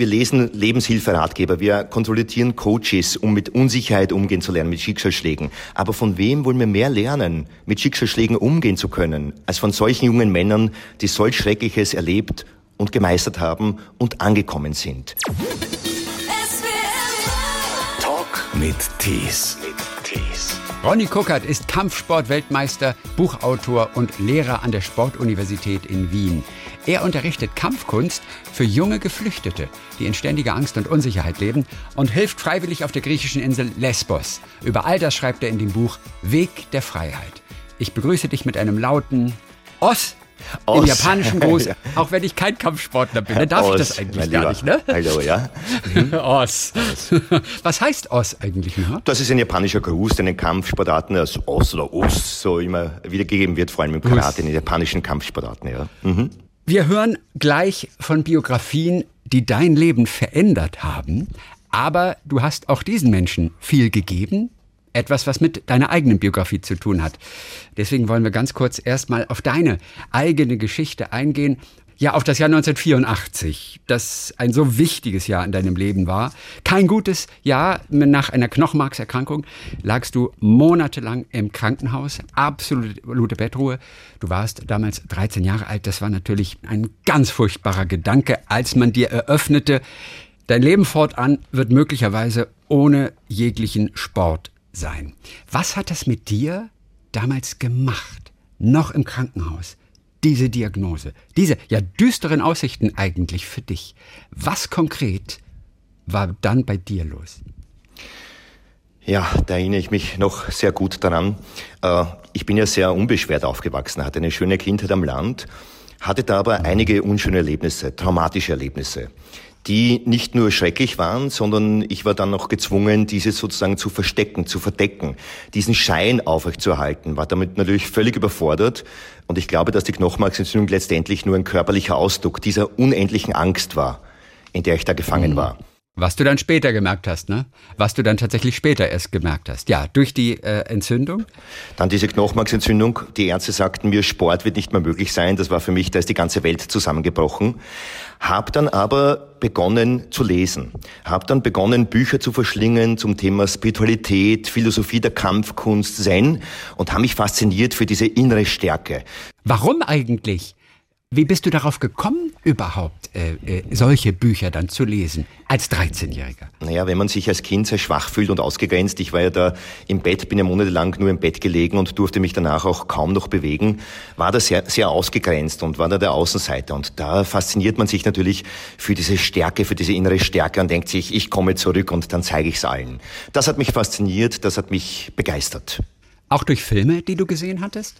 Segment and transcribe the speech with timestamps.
[0.00, 5.50] Wir lesen Lebenshilferatgeber, wir kontrollieren Coaches, um mit Unsicherheit umgehen zu lernen, mit Schicksalsschlägen.
[5.74, 10.06] Aber von wem wollen wir mehr lernen, mit Schicksalsschlägen umgehen zu können, als von solchen
[10.06, 10.70] jungen Männern,
[11.02, 12.46] die solch Schreckliches erlebt
[12.78, 15.16] und gemeistert haben und angekommen sind?
[18.00, 19.58] Talk mit Tees.
[20.82, 26.42] Ronny Kuckert ist Kampfsport-Weltmeister, Buchautor und Lehrer an der Sportuniversität in Wien.
[26.86, 28.22] Er unterrichtet Kampfkunst
[28.52, 29.68] für junge Geflüchtete,
[29.98, 34.40] die in ständiger Angst und Unsicherheit leben und hilft freiwillig auf der griechischen Insel Lesbos.
[34.64, 37.42] Über all das schreibt er in dem Buch Weg der Freiheit.
[37.78, 39.32] Ich begrüße dich mit einem lauten
[39.80, 40.16] Os
[40.64, 40.80] Os.
[40.80, 41.74] im japanischen Gruß, Ja.
[41.96, 43.36] auch wenn ich kein Kampfsportler bin.
[43.36, 44.80] Dann darf ich Os, das eigentlich gar nicht, ne?
[44.88, 45.50] Hallo, ja.
[46.24, 46.72] Os.
[47.62, 48.76] Was heißt Os eigentlich?
[48.78, 49.00] Ne?
[49.04, 53.00] Das ist ein japanischer Gruß, der in den Kampfsportarten als Os oder Us so immer
[53.06, 55.86] wiedergegeben wird, vor allem im Karate, in den japanischen Kampfsportarten, ja.
[56.02, 56.30] Mhm.
[56.70, 61.26] Wir hören gleich von Biografien, die dein Leben verändert haben.
[61.70, 64.50] Aber du hast auch diesen Menschen viel gegeben.
[64.92, 67.18] Etwas, was mit deiner eigenen Biografie zu tun hat.
[67.76, 69.78] Deswegen wollen wir ganz kurz erstmal auf deine
[70.12, 71.56] eigene Geschichte eingehen.
[72.00, 76.32] Ja, auf das Jahr 1984, das ein so wichtiges Jahr in deinem Leben war.
[76.64, 77.82] Kein gutes Jahr.
[77.90, 79.44] Nach einer Knochenmarkserkrankung
[79.82, 82.20] lagst du monatelang im Krankenhaus.
[82.34, 83.78] Absolute Bettruhe.
[84.18, 85.86] Du warst damals 13 Jahre alt.
[85.86, 89.82] Das war natürlich ein ganz furchtbarer Gedanke, als man dir eröffnete,
[90.46, 95.12] dein Leben fortan wird möglicherweise ohne jeglichen Sport sein.
[95.50, 96.70] Was hat das mit dir
[97.12, 98.32] damals gemacht?
[98.58, 99.76] Noch im Krankenhaus
[100.24, 103.94] diese Diagnose, diese ja düsteren Aussichten eigentlich für dich.
[104.30, 105.38] Was konkret
[106.06, 107.40] war dann bei dir los?
[109.04, 111.36] Ja, da erinnere ich mich noch sehr gut daran.
[111.82, 115.46] Äh, Ich bin ja sehr unbeschwert aufgewachsen, hatte eine schöne Kindheit am Land,
[116.00, 119.10] hatte da aber einige unschöne Erlebnisse, traumatische Erlebnisse,
[119.66, 124.46] die nicht nur schrecklich waren, sondern ich war dann noch gezwungen, diese sozusagen zu verstecken,
[124.46, 125.16] zu verdecken,
[125.54, 128.84] diesen Schein aufrechtzuerhalten, war damit natürlich völlig überfordert.
[129.26, 134.00] Und ich glaube, dass die Knochenmarksentzündung letztendlich nur ein körperlicher Ausdruck dieser unendlichen Angst war,
[134.52, 135.58] in der ich da gefangen war.
[135.96, 137.44] Was du dann später gemerkt hast, ne?
[137.76, 139.68] Was du dann tatsächlich später erst gemerkt hast.
[139.68, 141.26] Ja, durch die äh, Entzündung.
[141.76, 143.00] Dann diese Knochenmarksentzündung.
[143.16, 145.36] Die Ärzte sagten mir, Sport wird nicht mehr möglich sein.
[145.36, 147.56] Das war für mich, da ist die ganze Welt zusammengebrochen.
[148.20, 150.72] Hab dann aber begonnen zu lesen.
[151.04, 156.42] Hab dann begonnen, Bücher zu verschlingen zum Thema Spiritualität, Philosophie der Kampfkunst, Zen
[156.76, 159.04] und habe mich fasziniert für diese innere Stärke.
[159.44, 160.54] Warum eigentlich?
[161.12, 166.46] Wie bist du darauf gekommen, überhaupt äh, äh, solche Bücher dann zu lesen als 13-Jähriger?
[166.60, 169.54] Naja, wenn man sich als Kind sehr schwach fühlt und ausgegrenzt, ich war ja da
[169.88, 173.12] im Bett, bin ja monatelang nur im Bett gelegen und durfte mich danach auch kaum
[173.12, 173.80] noch bewegen,
[174.16, 176.76] war da sehr, sehr ausgegrenzt und war da der Außenseiter.
[176.76, 178.44] Und da fasziniert man sich natürlich
[178.78, 182.22] für diese Stärke, für diese innere Stärke und denkt sich, ich komme zurück und dann
[182.22, 183.00] zeige ich es allen.
[183.32, 185.80] Das hat mich fasziniert, das hat mich begeistert.
[186.28, 187.96] Auch durch Filme, die du gesehen hattest?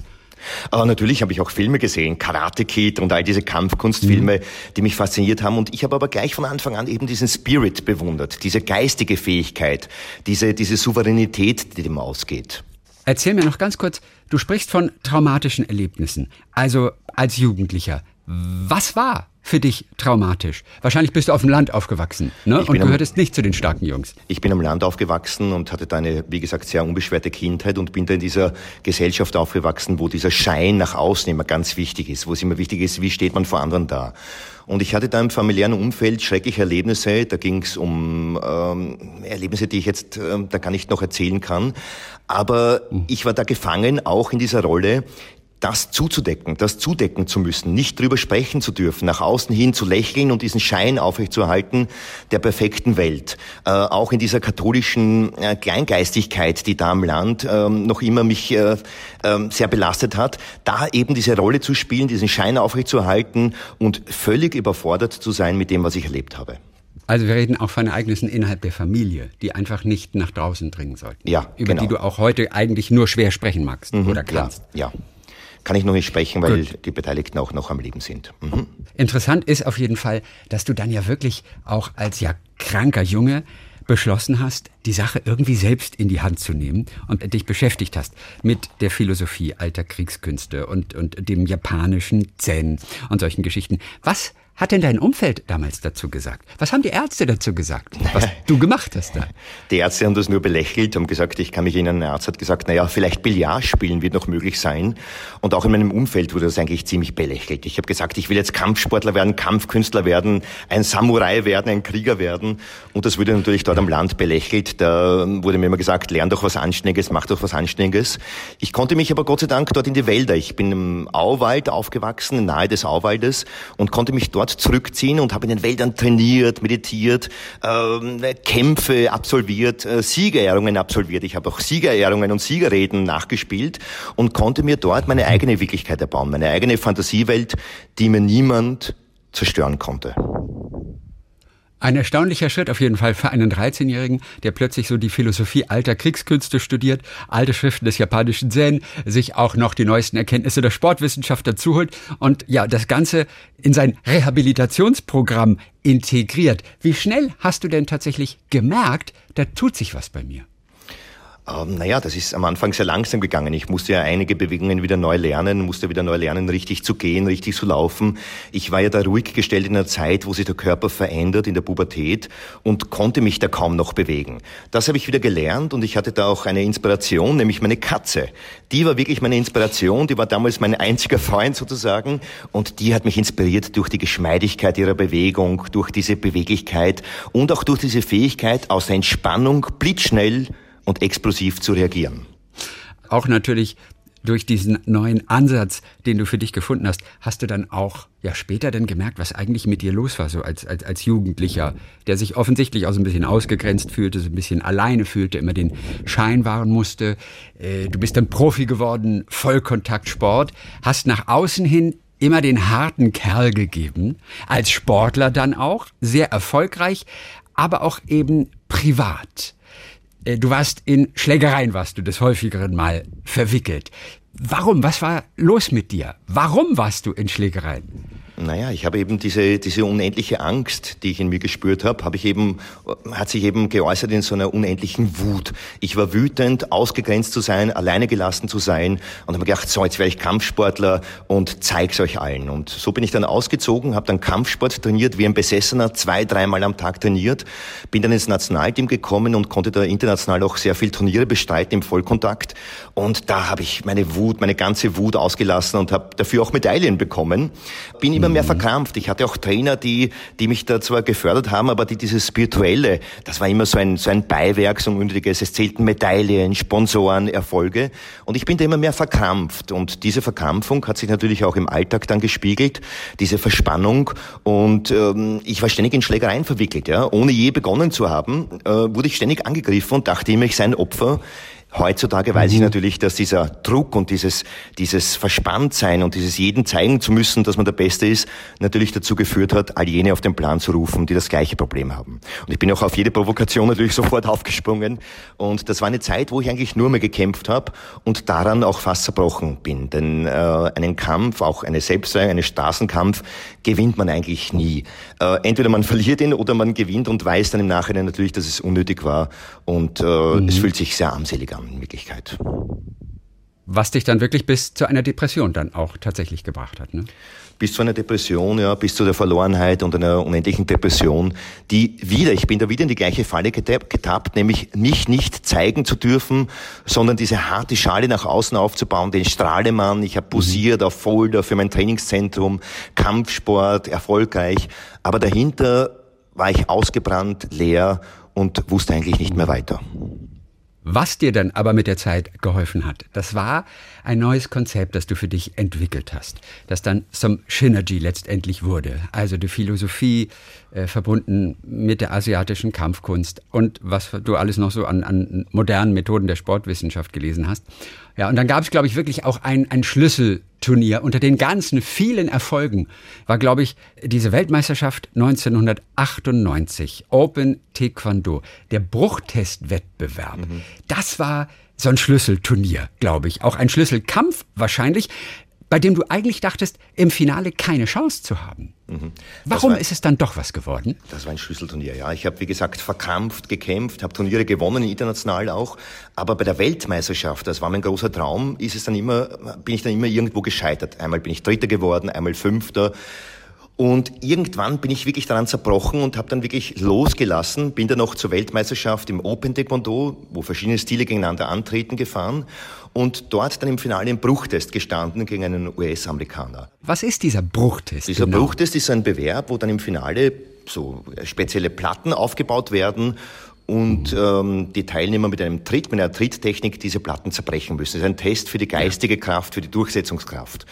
[0.71, 4.41] Aber natürlich habe ich auch Filme gesehen, Karate Kid und all diese Kampfkunstfilme,
[4.77, 5.59] die mich fasziniert haben.
[5.59, 9.89] Und ich habe aber gleich von Anfang an eben diesen Spirit bewundert, diese geistige Fähigkeit,
[10.27, 12.65] diese, diese Souveränität, die dem ausgeht.
[13.05, 18.03] Erzähl mir noch ganz kurz, du sprichst von traumatischen Erlebnissen, also als Jugendlicher.
[18.33, 20.63] Was war für dich traumatisch?
[20.83, 22.61] Wahrscheinlich bist du auf dem Land aufgewachsen ne?
[22.61, 24.15] Und bin am- gehörtest nicht zu den starken Jungs.
[24.29, 27.91] Ich bin am Land aufgewachsen und hatte da eine, wie gesagt, sehr unbeschwerte Kindheit und
[27.91, 28.53] bin da in dieser
[28.85, 32.81] Gesellschaft aufgewachsen, wo dieser Schein nach außen immer ganz wichtig ist, wo es immer wichtig
[32.83, 34.15] ist, wie steht man vor anderen da.
[34.67, 37.27] Und ich hatte da im familiären Umfeld schreckliche Erlebnisse.
[37.27, 41.41] Da ging es um ähm, Erlebnisse, die ich jetzt ähm, da gar nicht noch erzählen
[41.41, 41.73] kann.
[42.29, 45.03] Aber ich war da gefangen, auch in dieser Rolle,
[45.61, 49.85] das zuzudecken, das zudecken zu müssen, nicht drüber sprechen zu dürfen, nach außen hin zu
[49.85, 51.89] lächeln und diesen Schein aufrechtzuerhalten
[52.31, 53.37] der perfekten Welt.
[53.67, 58.51] Äh, auch in dieser katholischen äh, Kleingeistigkeit, die da am Land ähm, noch immer mich
[58.53, 58.77] äh,
[59.23, 64.55] ähm, sehr belastet hat, da eben diese Rolle zu spielen, diesen Schein aufrechtzuerhalten und völlig
[64.55, 66.57] überfordert zu sein mit dem, was ich erlebt habe.
[67.07, 70.97] Also wir reden auch von Ereignissen innerhalb der Familie, die einfach nicht nach draußen dringen
[70.97, 71.29] sollten.
[71.29, 71.83] Ja, Über genau.
[71.83, 74.63] die du auch heute eigentlich nur schwer sprechen magst oder Ja, kannst.
[74.75, 74.93] ja.
[75.65, 78.33] Kann ich noch nicht sprechen, weil die Beteiligten auch noch am Leben sind.
[78.41, 78.67] Mhm.
[78.95, 83.45] Interessant ist auf jeden Fall, dass du dann ja wirklich auch als ja kranker Junge
[83.87, 88.15] beschlossen hast, die Sache irgendwie selbst in die Hand zu nehmen und dich beschäftigt hast
[88.43, 92.79] mit der Philosophie alter Kriegskünste und, und dem japanischen Zen
[93.09, 93.79] und solchen Geschichten.
[94.03, 96.47] Was hat denn dein Umfeld damals dazu gesagt?
[96.59, 99.27] Was haben die Ärzte dazu gesagt, was du gemacht hast da?
[99.71, 102.39] Die Ärzte haben das nur belächelt, haben gesagt, ich kann mich erinnern, ein Arzt hat
[102.39, 104.97] gesagt, naja, vielleicht Billard spielen wird noch möglich sein.
[105.41, 107.65] Und auch in meinem Umfeld wurde das eigentlich ziemlich belächelt.
[107.65, 112.19] Ich habe gesagt, ich will jetzt Kampfsportler werden, Kampfkünstler werden, ein Samurai werden, ein Krieger
[112.19, 112.61] werden.
[112.93, 114.83] Und das wurde natürlich dort am Land belächelt.
[114.83, 118.19] Da wurde mir immer gesagt, lern doch was Anständiges, mach doch was Anständiges.
[118.59, 120.37] Ich konnte mich aber Gott sei Dank dort in die Wälder.
[120.37, 123.47] Ich bin im Auwald aufgewachsen, nahe des Auwaldes
[123.79, 127.29] und konnte mich dort zurückziehen und habe in den Wäldern trainiert, meditiert,
[127.63, 131.25] äh, Kämpfe absolviert, äh, Siegerehrungen absolviert.
[131.25, 133.79] Ich habe auch Siegerehrungen und Siegerreden nachgespielt
[134.17, 137.55] und konnte mir dort meine eigene Wirklichkeit erbauen, meine eigene Fantasiewelt,
[137.99, 138.95] die mir niemand
[139.33, 140.15] zerstören konnte.
[141.81, 145.97] Ein erstaunlicher Schritt auf jeden Fall für einen 13-Jährigen, der plötzlich so die Philosophie alter
[145.97, 151.47] Kriegskünste studiert, alte Schriften des japanischen Zen, sich auch noch die neuesten Erkenntnisse der Sportwissenschaft
[151.47, 153.27] dazuholt und ja, das Ganze
[153.63, 156.63] in sein Rehabilitationsprogramm integriert.
[156.83, 160.45] Wie schnell hast du denn tatsächlich gemerkt, da tut sich was bei mir?
[161.51, 163.53] Ähm, naja, das ist am Anfang sehr langsam gegangen.
[163.55, 167.27] Ich musste ja einige Bewegungen wieder neu lernen, musste wieder neu lernen, richtig zu gehen,
[167.27, 168.19] richtig zu laufen.
[168.53, 171.55] Ich war ja da ruhig gestellt in einer Zeit, wo sich der Körper verändert, in
[171.55, 172.29] der Pubertät
[172.63, 174.39] und konnte mich da kaum noch bewegen.
[174.71, 178.29] Das habe ich wieder gelernt und ich hatte da auch eine Inspiration, nämlich meine Katze.
[178.73, 182.21] Die war wirklich meine Inspiration, die war damals mein einziger Freund sozusagen
[182.53, 187.03] und die hat mich inspiriert durch die Geschmeidigkeit ihrer Bewegung, durch diese Beweglichkeit
[187.33, 190.49] und auch durch diese Fähigkeit aus der Entspannung blitzschnell
[190.85, 192.27] und explosiv zu reagieren.
[193.09, 193.77] Auch natürlich
[194.23, 198.35] durch diesen neuen Ansatz, den du für dich gefunden hast, hast du dann auch ja
[198.35, 201.75] später dann gemerkt, was eigentlich mit dir los war, so als, als, als Jugendlicher,
[202.07, 205.55] der sich offensichtlich auch so ein bisschen ausgegrenzt fühlte, so ein bisschen alleine fühlte, immer
[205.55, 205.73] den
[206.05, 207.17] Schein wahren musste.
[207.59, 213.51] Äh, du bist dann Profi geworden, Vollkontaktsport, hast nach außen hin immer den harten Kerl
[213.51, 217.07] gegeben, als Sportler dann auch, sehr erfolgreich,
[217.55, 219.55] aber auch eben privat.
[220.25, 223.91] Äh, du warst in Schlägereien, warst du des häufigeren Mal verwickelt.
[224.33, 224.83] Warum?
[224.83, 226.15] Was war los mit dir?
[226.27, 228.20] Warum warst du in Schlägereien?
[228.41, 232.17] Naja, ich habe eben diese, diese unendliche Angst, die ich in mir gespürt habe, habe
[232.17, 232.59] ich eben,
[233.13, 235.53] hat sich eben geäußert in so einer unendlichen Wut.
[235.81, 239.99] Ich war wütend, ausgegrenzt zu sein, alleine gelassen zu sein und habe gedacht, so, jetzt
[239.99, 242.49] werde ich Kampfsportler und zeig's euch allen.
[242.49, 246.65] Und so bin ich dann ausgezogen, habe dann Kampfsport trainiert, wie ein Besessener, zwei, dreimal
[246.65, 247.45] am Tag trainiert,
[247.91, 251.83] bin dann ins Nationalteam gekommen und konnte da international auch sehr viel Turniere bestreiten im
[251.83, 252.55] Vollkontakt.
[252.95, 256.97] Und da habe ich meine Wut, meine ganze Wut ausgelassen und habe dafür auch Medaillen
[256.97, 257.51] bekommen.
[258.01, 258.97] Bin immer mehr verkrampft.
[258.97, 263.01] Ich hatte auch Trainer, die, die mich da zwar gefördert haben, aber die dieses Spirituelle,
[263.25, 265.43] das war immer so ein, so ein Beiwerk, so ein unnötiges.
[265.43, 267.91] Es zählten Medaillen, Sponsoren, Erfolge.
[268.25, 269.73] Und ich bin da immer mehr verkrampft.
[269.73, 272.81] Und diese Verkrampfung hat sich natürlich auch im Alltag dann gespiegelt,
[273.19, 274.11] diese Verspannung.
[274.43, 276.89] Und ähm, ich war ständig in Schlägereien verwickelt.
[276.89, 277.11] Ja.
[277.11, 280.65] Ohne je begonnen zu haben, äh, wurde ich ständig angegriffen und dachte immer, ich sei
[280.65, 281.21] ein Opfer.
[281.73, 282.65] Heutzutage weiß ich mhm.
[282.65, 284.43] natürlich, dass dieser Druck und dieses,
[284.79, 288.27] dieses Verspanntsein und dieses jeden zeigen zu müssen, dass man der Beste ist,
[288.59, 291.97] natürlich dazu geführt hat, all jene auf den Plan zu rufen, die das gleiche Problem
[291.97, 292.21] haben.
[292.47, 294.99] Und ich bin auch auf jede Provokation natürlich sofort aufgesprungen.
[295.37, 297.73] Und das war eine Zeit, wo ich eigentlich nur mehr gekämpft habe
[298.05, 299.91] und daran auch fast zerbrochen bin.
[299.91, 303.23] Denn äh, einen Kampf, auch eine Selbstwehr, einen Straßenkampf,
[303.63, 304.85] gewinnt man eigentlich nie.
[305.21, 308.47] Äh, entweder man verliert ihn oder man gewinnt und weiß dann im Nachhinein natürlich, dass
[308.47, 309.29] es unnötig war.
[309.65, 310.49] Und äh, mhm.
[310.49, 312.39] es fühlt sich sehr armselig an in Wirklichkeit.
[313.73, 317.05] Was dich dann wirklich bis zu einer Depression dann auch tatsächlich gebracht hat, ne?
[317.61, 321.35] Bis zu einer Depression, ja, bis zu der Verlorenheit und einer unendlichen Depression,
[321.71, 325.85] die wieder, ich bin da wieder in die gleiche Falle getappt, nämlich mich nicht zeigen
[325.85, 326.49] zu dürfen,
[326.87, 330.31] sondern diese harte Schale nach außen aufzubauen, den Strahlemann, ich habe mhm.
[330.31, 332.61] posiert auf Folder für mein Trainingszentrum,
[332.95, 334.69] Kampfsport, erfolgreich,
[335.03, 336.01] aber dahinter
[336.35, 338.01] war ich ausgebrannt, leer
[338.33, 339.81] und wusste eigentlich nicht mehr weiter.
[340.83, 343.67] Was dir dann aber mit der Zeit geholfen hat, das war
[344.03, 348.99] ein neues Konzept, das du für dich entwickelt hast, das dann zum Synergy letztendlich wurde.
[349.13, 350.31] Also die Philosophie
[350.73, 355.93] äh, verbunden mit der asiatischen Kampfkunst und was du alles noch so an, an modernen
[355.93, 357.65] Methoden der Sportwissenschaft gelesen hast.
[358.17, 361.03] Ja, und dann gab es, glaube ich, wirklich auch ein, ein Schlüsselturnier.
[361.03, 362.89] Unter den ganzen vielen Erfolgen
[363.27, 370.39] war, glaube ich, diese Weltmeisterschaft 1998, Open Taekwondo, der Bruchtestwettbewerb.
[370.39, 370.63] Mhm.
[370.87, 373.43] Das war so ein Schlüsselturnier, glaube ich.
[373.43, 375.09] Auch ein Schlüsselkampf wahrscheinlich
[375.71, 378.75] bei dem du eigentlich dachtest, im Finale keine Chance zu haben.
[378.91, 379.13] Mhm.
[379.45, 380.97] Warum war, ist es dann doch was geworden?
[381.11, 382.13] Das war ein Schlüsselturnier, ja.
[382.13, 385.77] Ich habe, wie gesagt, verkrampft, gekämpft, habe Turniere gewonnen, international auch.
[386.17, 389.27] Aber bei der Weltmeisterschaft, das war mein großer Traum, ist es dann immer,
[389.65, 391.01] bin ich dann immer irgendwo gescheitert.
[391.01, 392.93] Einmal bin ich Dritter geworden, einmal Fünfter.
[393.81, 398.15] Und irgendwann bin ich wirklich daran zerbrochen und habe dann wirklich losgelassen, bin dann noch
[398.15, 402.45] zur Weltmeisterschaft im Open Taekwondo, wo verschiedene Stile gegeneinander antreten, gefahren
[402.93, 406.69] und dort dann im Finale im Bruchtest gestanden gegen einen US-Amerikaner.
[406.83, 408.07] Was ist dieser Bruchtest?
[408.07, 408.41] Dieser genau?
[408.41, 410.35] Bruchtest ist ein Bewerb, wo dann im Finale
[410.67, 413.17] so spezielle Platten aufgebaut werden
[413.71, 417.99] und ähm, die Teilnehmer mit einem Tritt, mit einer Tritttechnik diese Platten zerbrechen müssen.
[417.99, 420.67] Das ist ein Test für die geistige Kraft, für die Durchsetzungskraft.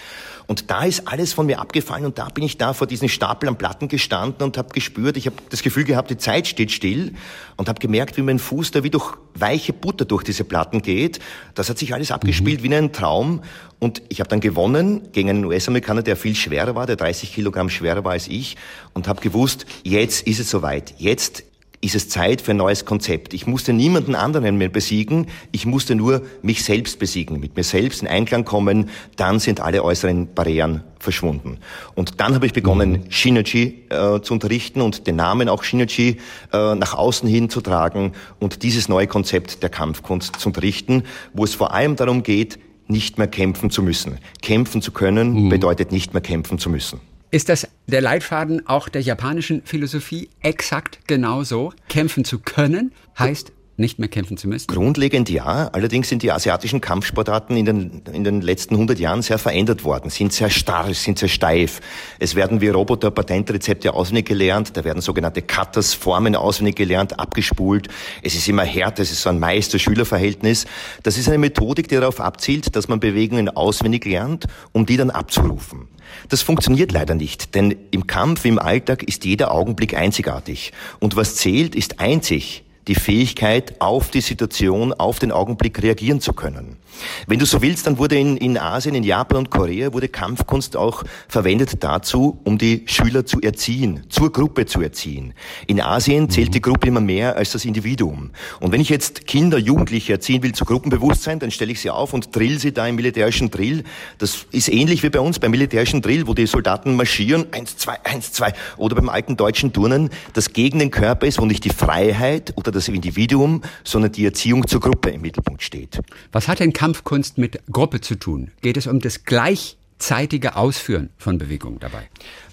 [0.48, 3.48] Und da ist alles von mir abgefallen und da bin ich da vor diesen Stapel
[3.48, 7.12] an Platten gestanden und habe gespürt, ich habe das Gefühl gehabt, die Zeit steht still
[7.56, 11.20] und habe gemerkt, wie mein Fuß da wie durch weiche Butter durch diese Platten geht.
[11.54, 12.62] Das hat sich alles abgespielt mhm.
[12.64, 13.42] wie in einem Traum
[13.78, 17.68] und ich habe dann gewonnen gegen einen US-Amerikaner, der viel schwerer war, der 30 Kilogramm
[17.68, 18.56] schwerer war als ich
[18.94, 20.94] und habe gewusst, jetzt ist es soweit.
[20.98, 21.44] Jetzt
[21.80, 23.35] ist es Zeit für ein neues Konzept.
[23.35, 28.02] Ich musste niemanden anderen mehr besiegen, ich musste nur mich selbst besiegen, mit mir selbst
[28.02, 31.58] in Einklang kommen, dann sind alle äußeren Barrieren verschwunden.
[31.94, 33.11] Und dann habe ich begonnen, mhm.
[33.11, 36.18] Shinichi äh, zu unterrichten und den Namen auch Shinichi
[36.52, 41.44] äh, nach außen hin zu tragen und dieses neue Konzept der Kampfkunst zu unterrichten, wo
[41.44, 42.58] es vor allem darum geht,
[42.88, 44.18] nicht mehr kämpfen zu müssen.
[44.42, 45.49] Kämpfen zu können mhm.
[45.50, 47.00] bedeutet nicht mehr kämpfen zu müssen.
[47.30, 51.75] Ist das der Leitfaden auch der japanischen Philosophie exakt genauso?
[51.90, 54.66] Kämpfen zu können heißt nicht mehr kämpfen zu müssen?
[54.66, 55.68] Grundlegend ja.
[55.73, 60.11] Allerdings sind die asiatischen Kampfsportarten in den, in den letzten 100 Jahren sehr verändert worden,
[60.11, 61.80] sind sehr starr, sind sehr steif.
[62.18, 67.88] Es werden wie Roboter Patentrezepte auswendig gelernt, da werden sogenannte Cutters, Formen auswendig gelernt, abgespult.
[68.23, 70.66] Es ist immer härter, es ist so ein Meister-Schüler-Verhältnis.
[71.02, 75.11] Das ist eine Methodik, die darauf abzielt, dass man Bewegungen auswendig lernt, um die dann
[75.11, 75.88] abzurufen.
[76.28, 80.73] Das funktioniert leider nicht, denn im Kampf, im Alltag ist jeder Augenblick einzigartig.
[81.00, 86.33] Und was zählt, ist einzig die Fähigkeit, auf die Situation, auf den Augenblick reagieren zu
[86.33, 86.77] können.
[87.26, 90.76] Wenn du so willst, dann wurde in, in Asien, in Japan und Korea, wurde Kampfkunst
[90.76, 95.35] auch verwendet dazu, um die Schüler zu erziehen, zur Gruppe zu erziehen.
[95.66, 98.30] In Asien zählt die Gruppe immer mehr als das Individuum.
[98.61, 102.12] Und wenn ich jetzt Kinder, Jugendliche erziehen will zu Gruppenbewusstsein, dann stelle ich sie auf
[102.12, 103.85] und drill sie da im militärischen Drill.
[104.18, 107.97] Das ist ähnlich wie bei uns beim militärischen Drill, wo die Soldaten marschieren, eins, zwei,
[108.04, 111.71] eins, zwei, oder beim alten deutschen Turnen, das gegen den Körper ist, wo nicht die
[111.71, 116.00] Freiheit oder das Individuum, sondern die Erziehung zur Gruppe im Mittelpunkt steht.
[116.33, 118.52] Was hat denn Kampfkunst mit Gruppe zu tun?
[118.61, 122.08] Geht es um das gleichzeitige Ausführen von Bewegungen dabei?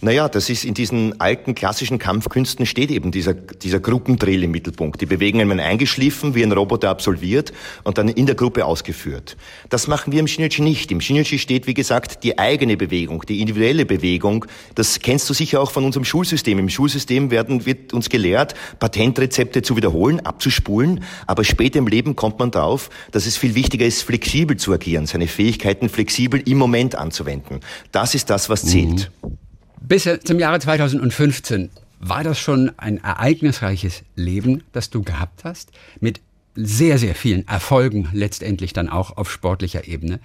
[0.05, 5.01] Naja, das ist in diesen alten klassischen Kampfkünsten steht eben dieser, dieser Gruppendrill im Mittelpunkt.
[5.01, 7.51] Die Bewegungen werden eingeschliffen, wie ein Roboter absolviert
[7.83, 9.35] und dann in der Gruppe ausgeführt.
[9.69, 10.91] Das machen wir im Shinichi nicht.
[10.91, 14.45] Im Shinichi steht, wie gesagt, die eigene Bewegung, die individuelle Bewegung.
[14.75, 16.59] Das kennst du sicher auch von unserem Schulsystem.
[16.59, 21.03] Im Schulsystem werden, wird uns gelehrt, Patentrezepte zu wiederholen, abzuspulen.
[21.25, 25.07] Aber später im Leben kommt man drauf, dass es viel wichtiger ist, flexibel zu agieren,
[25.07, 27.61] seine Fähigkeiten flexibel im Moment anzuwenden.
[27.91, 29.09] Das ist das, was zählt.
[29.23, 29.44] Mhm.
[29.87, 36.21] Bis zum Jahre 2015 war das schon ein ereignisreiches Leben, das du gehabt hast, mit
[36.55, 40.19] sehr, sehr vielen Erfolgen letztendlich dann auch auf sportlicher Ebene.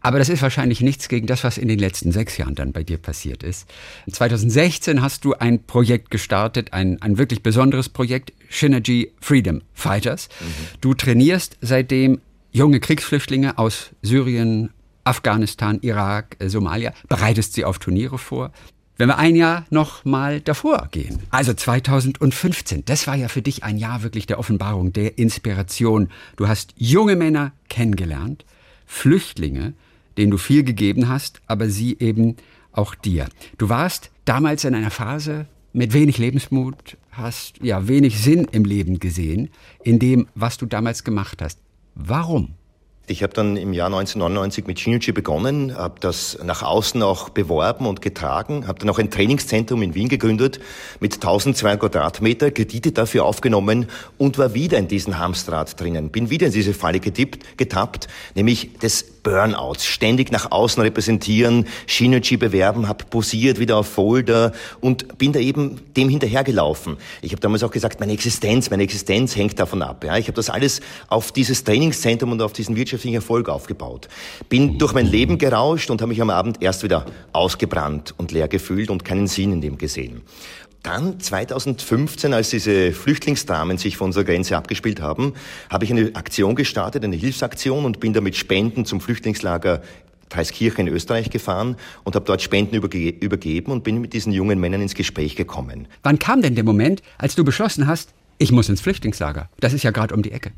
[0.00, 2.82] Aber das ist wahrscheinlich nichts gegen das, was in den letzten sechs Jahren dann bei
[2.82, 3.68] dir passiert ist.
[4.10, 10.30] 2016 hast du ein Projekt gestartet, ein, ein wirklich besonderes Projekt, Synergy Freedom Fighters.
[10.40, 10.46] Mhm.
[10.80, 12.20] Du trainierst seitdem
[12.50, 14.70] junge Kriegsflüchtlinge aus Syrien,
[15.04, 18.52] Afghanistan, Irak, Somalia, bereitest sie auf Turniere vor.
[19.00, 23.64] Wenn wir ein Jahr noch mal davor gehen, also 2015, das war ja für dich
[23.64, 26.10] ein Jahr wirklich der Offenbarung, der Inspiration.
[26.36, 28.44] Du hast junge Männer kennengelernt,
[28.84, 29.72] Flüchtlinge,
[30.18, 32.36] denen du viel gegeben hast, aber sie eben
[32.72, 33.30] auch dir.
[33.56, 38.98] Du warst damals in einer Phase mit wenig Lebensmut, hast ja wenig Sinn im Leben
[38.98, 39.48] gesehen,
[39.82, 41.58] in dem, was du damals gemacht hast.
[41.94, 42.50] Warum?
[43.10, 47.86] Ich habe dann im Jahr 1999 mit Shinichi begonnen, habe das nach außen auch beworben
[47.86, 50.60] und getragen, habe dann auch ein Trainingszentrum in Wien gegründet
[51.00, 56.10] mit 1200 Quadratmeter, Kredite dafür aufgenommen und war wieder in diesem Hamsterrad drinnen.
[56.10, 59.84] Bin wieder in diese Falle getippt, getappt, nämlich des Burnouts.
[59.84, 65.80] Ständig nach außen repräsentieren, Shinichi bewerben, habe posiert wieder auf Folder und bin da eben
[65.96, 66.96] dem hinterhergelaufen.
[67.22, 70.04] Ich habe damals auch gesagt, meine Existenz, meine Existenz hängt davon ab.
[70.04, 70.16] Ja.
[70.16, 74.08] Ich habe das alles auf dieses Trainingszentrum und auf diesen Wirtschafts wirtschaftlichen Erfolg aufgebaut.
[74.48, 78.48] Bin durch mein Leben gerauscht und habe mich am Abend erst wieder ausgebrannt und leer
[78.48, 80.22] gefühlt und keinen Sinn in dem gesehen.
[80.82, 85.34] Dann 2015, als diese Flüchtlingsdramen sich vor unserer Grenze abgespielt haben,
[85.68, 89.82] habe ich eine Aktion gestartet, eine Hilfsaktion und bin damit Spenden zum Flüchtlingslager
[90.30, 94.60] Preiskirche in Österreich gefahren und habe dort Spenden überge übergeben und bin mit diesen jungen
[94.60, 95.88] Männern ins Gespräch gekommen.
[96.02, 99.50] Wann kam denn der Moment, als du beschlossen hast, ich muss ins Flüchtlingslager?
[99.58, 100.52] Das ist ja gerade um die Ecke.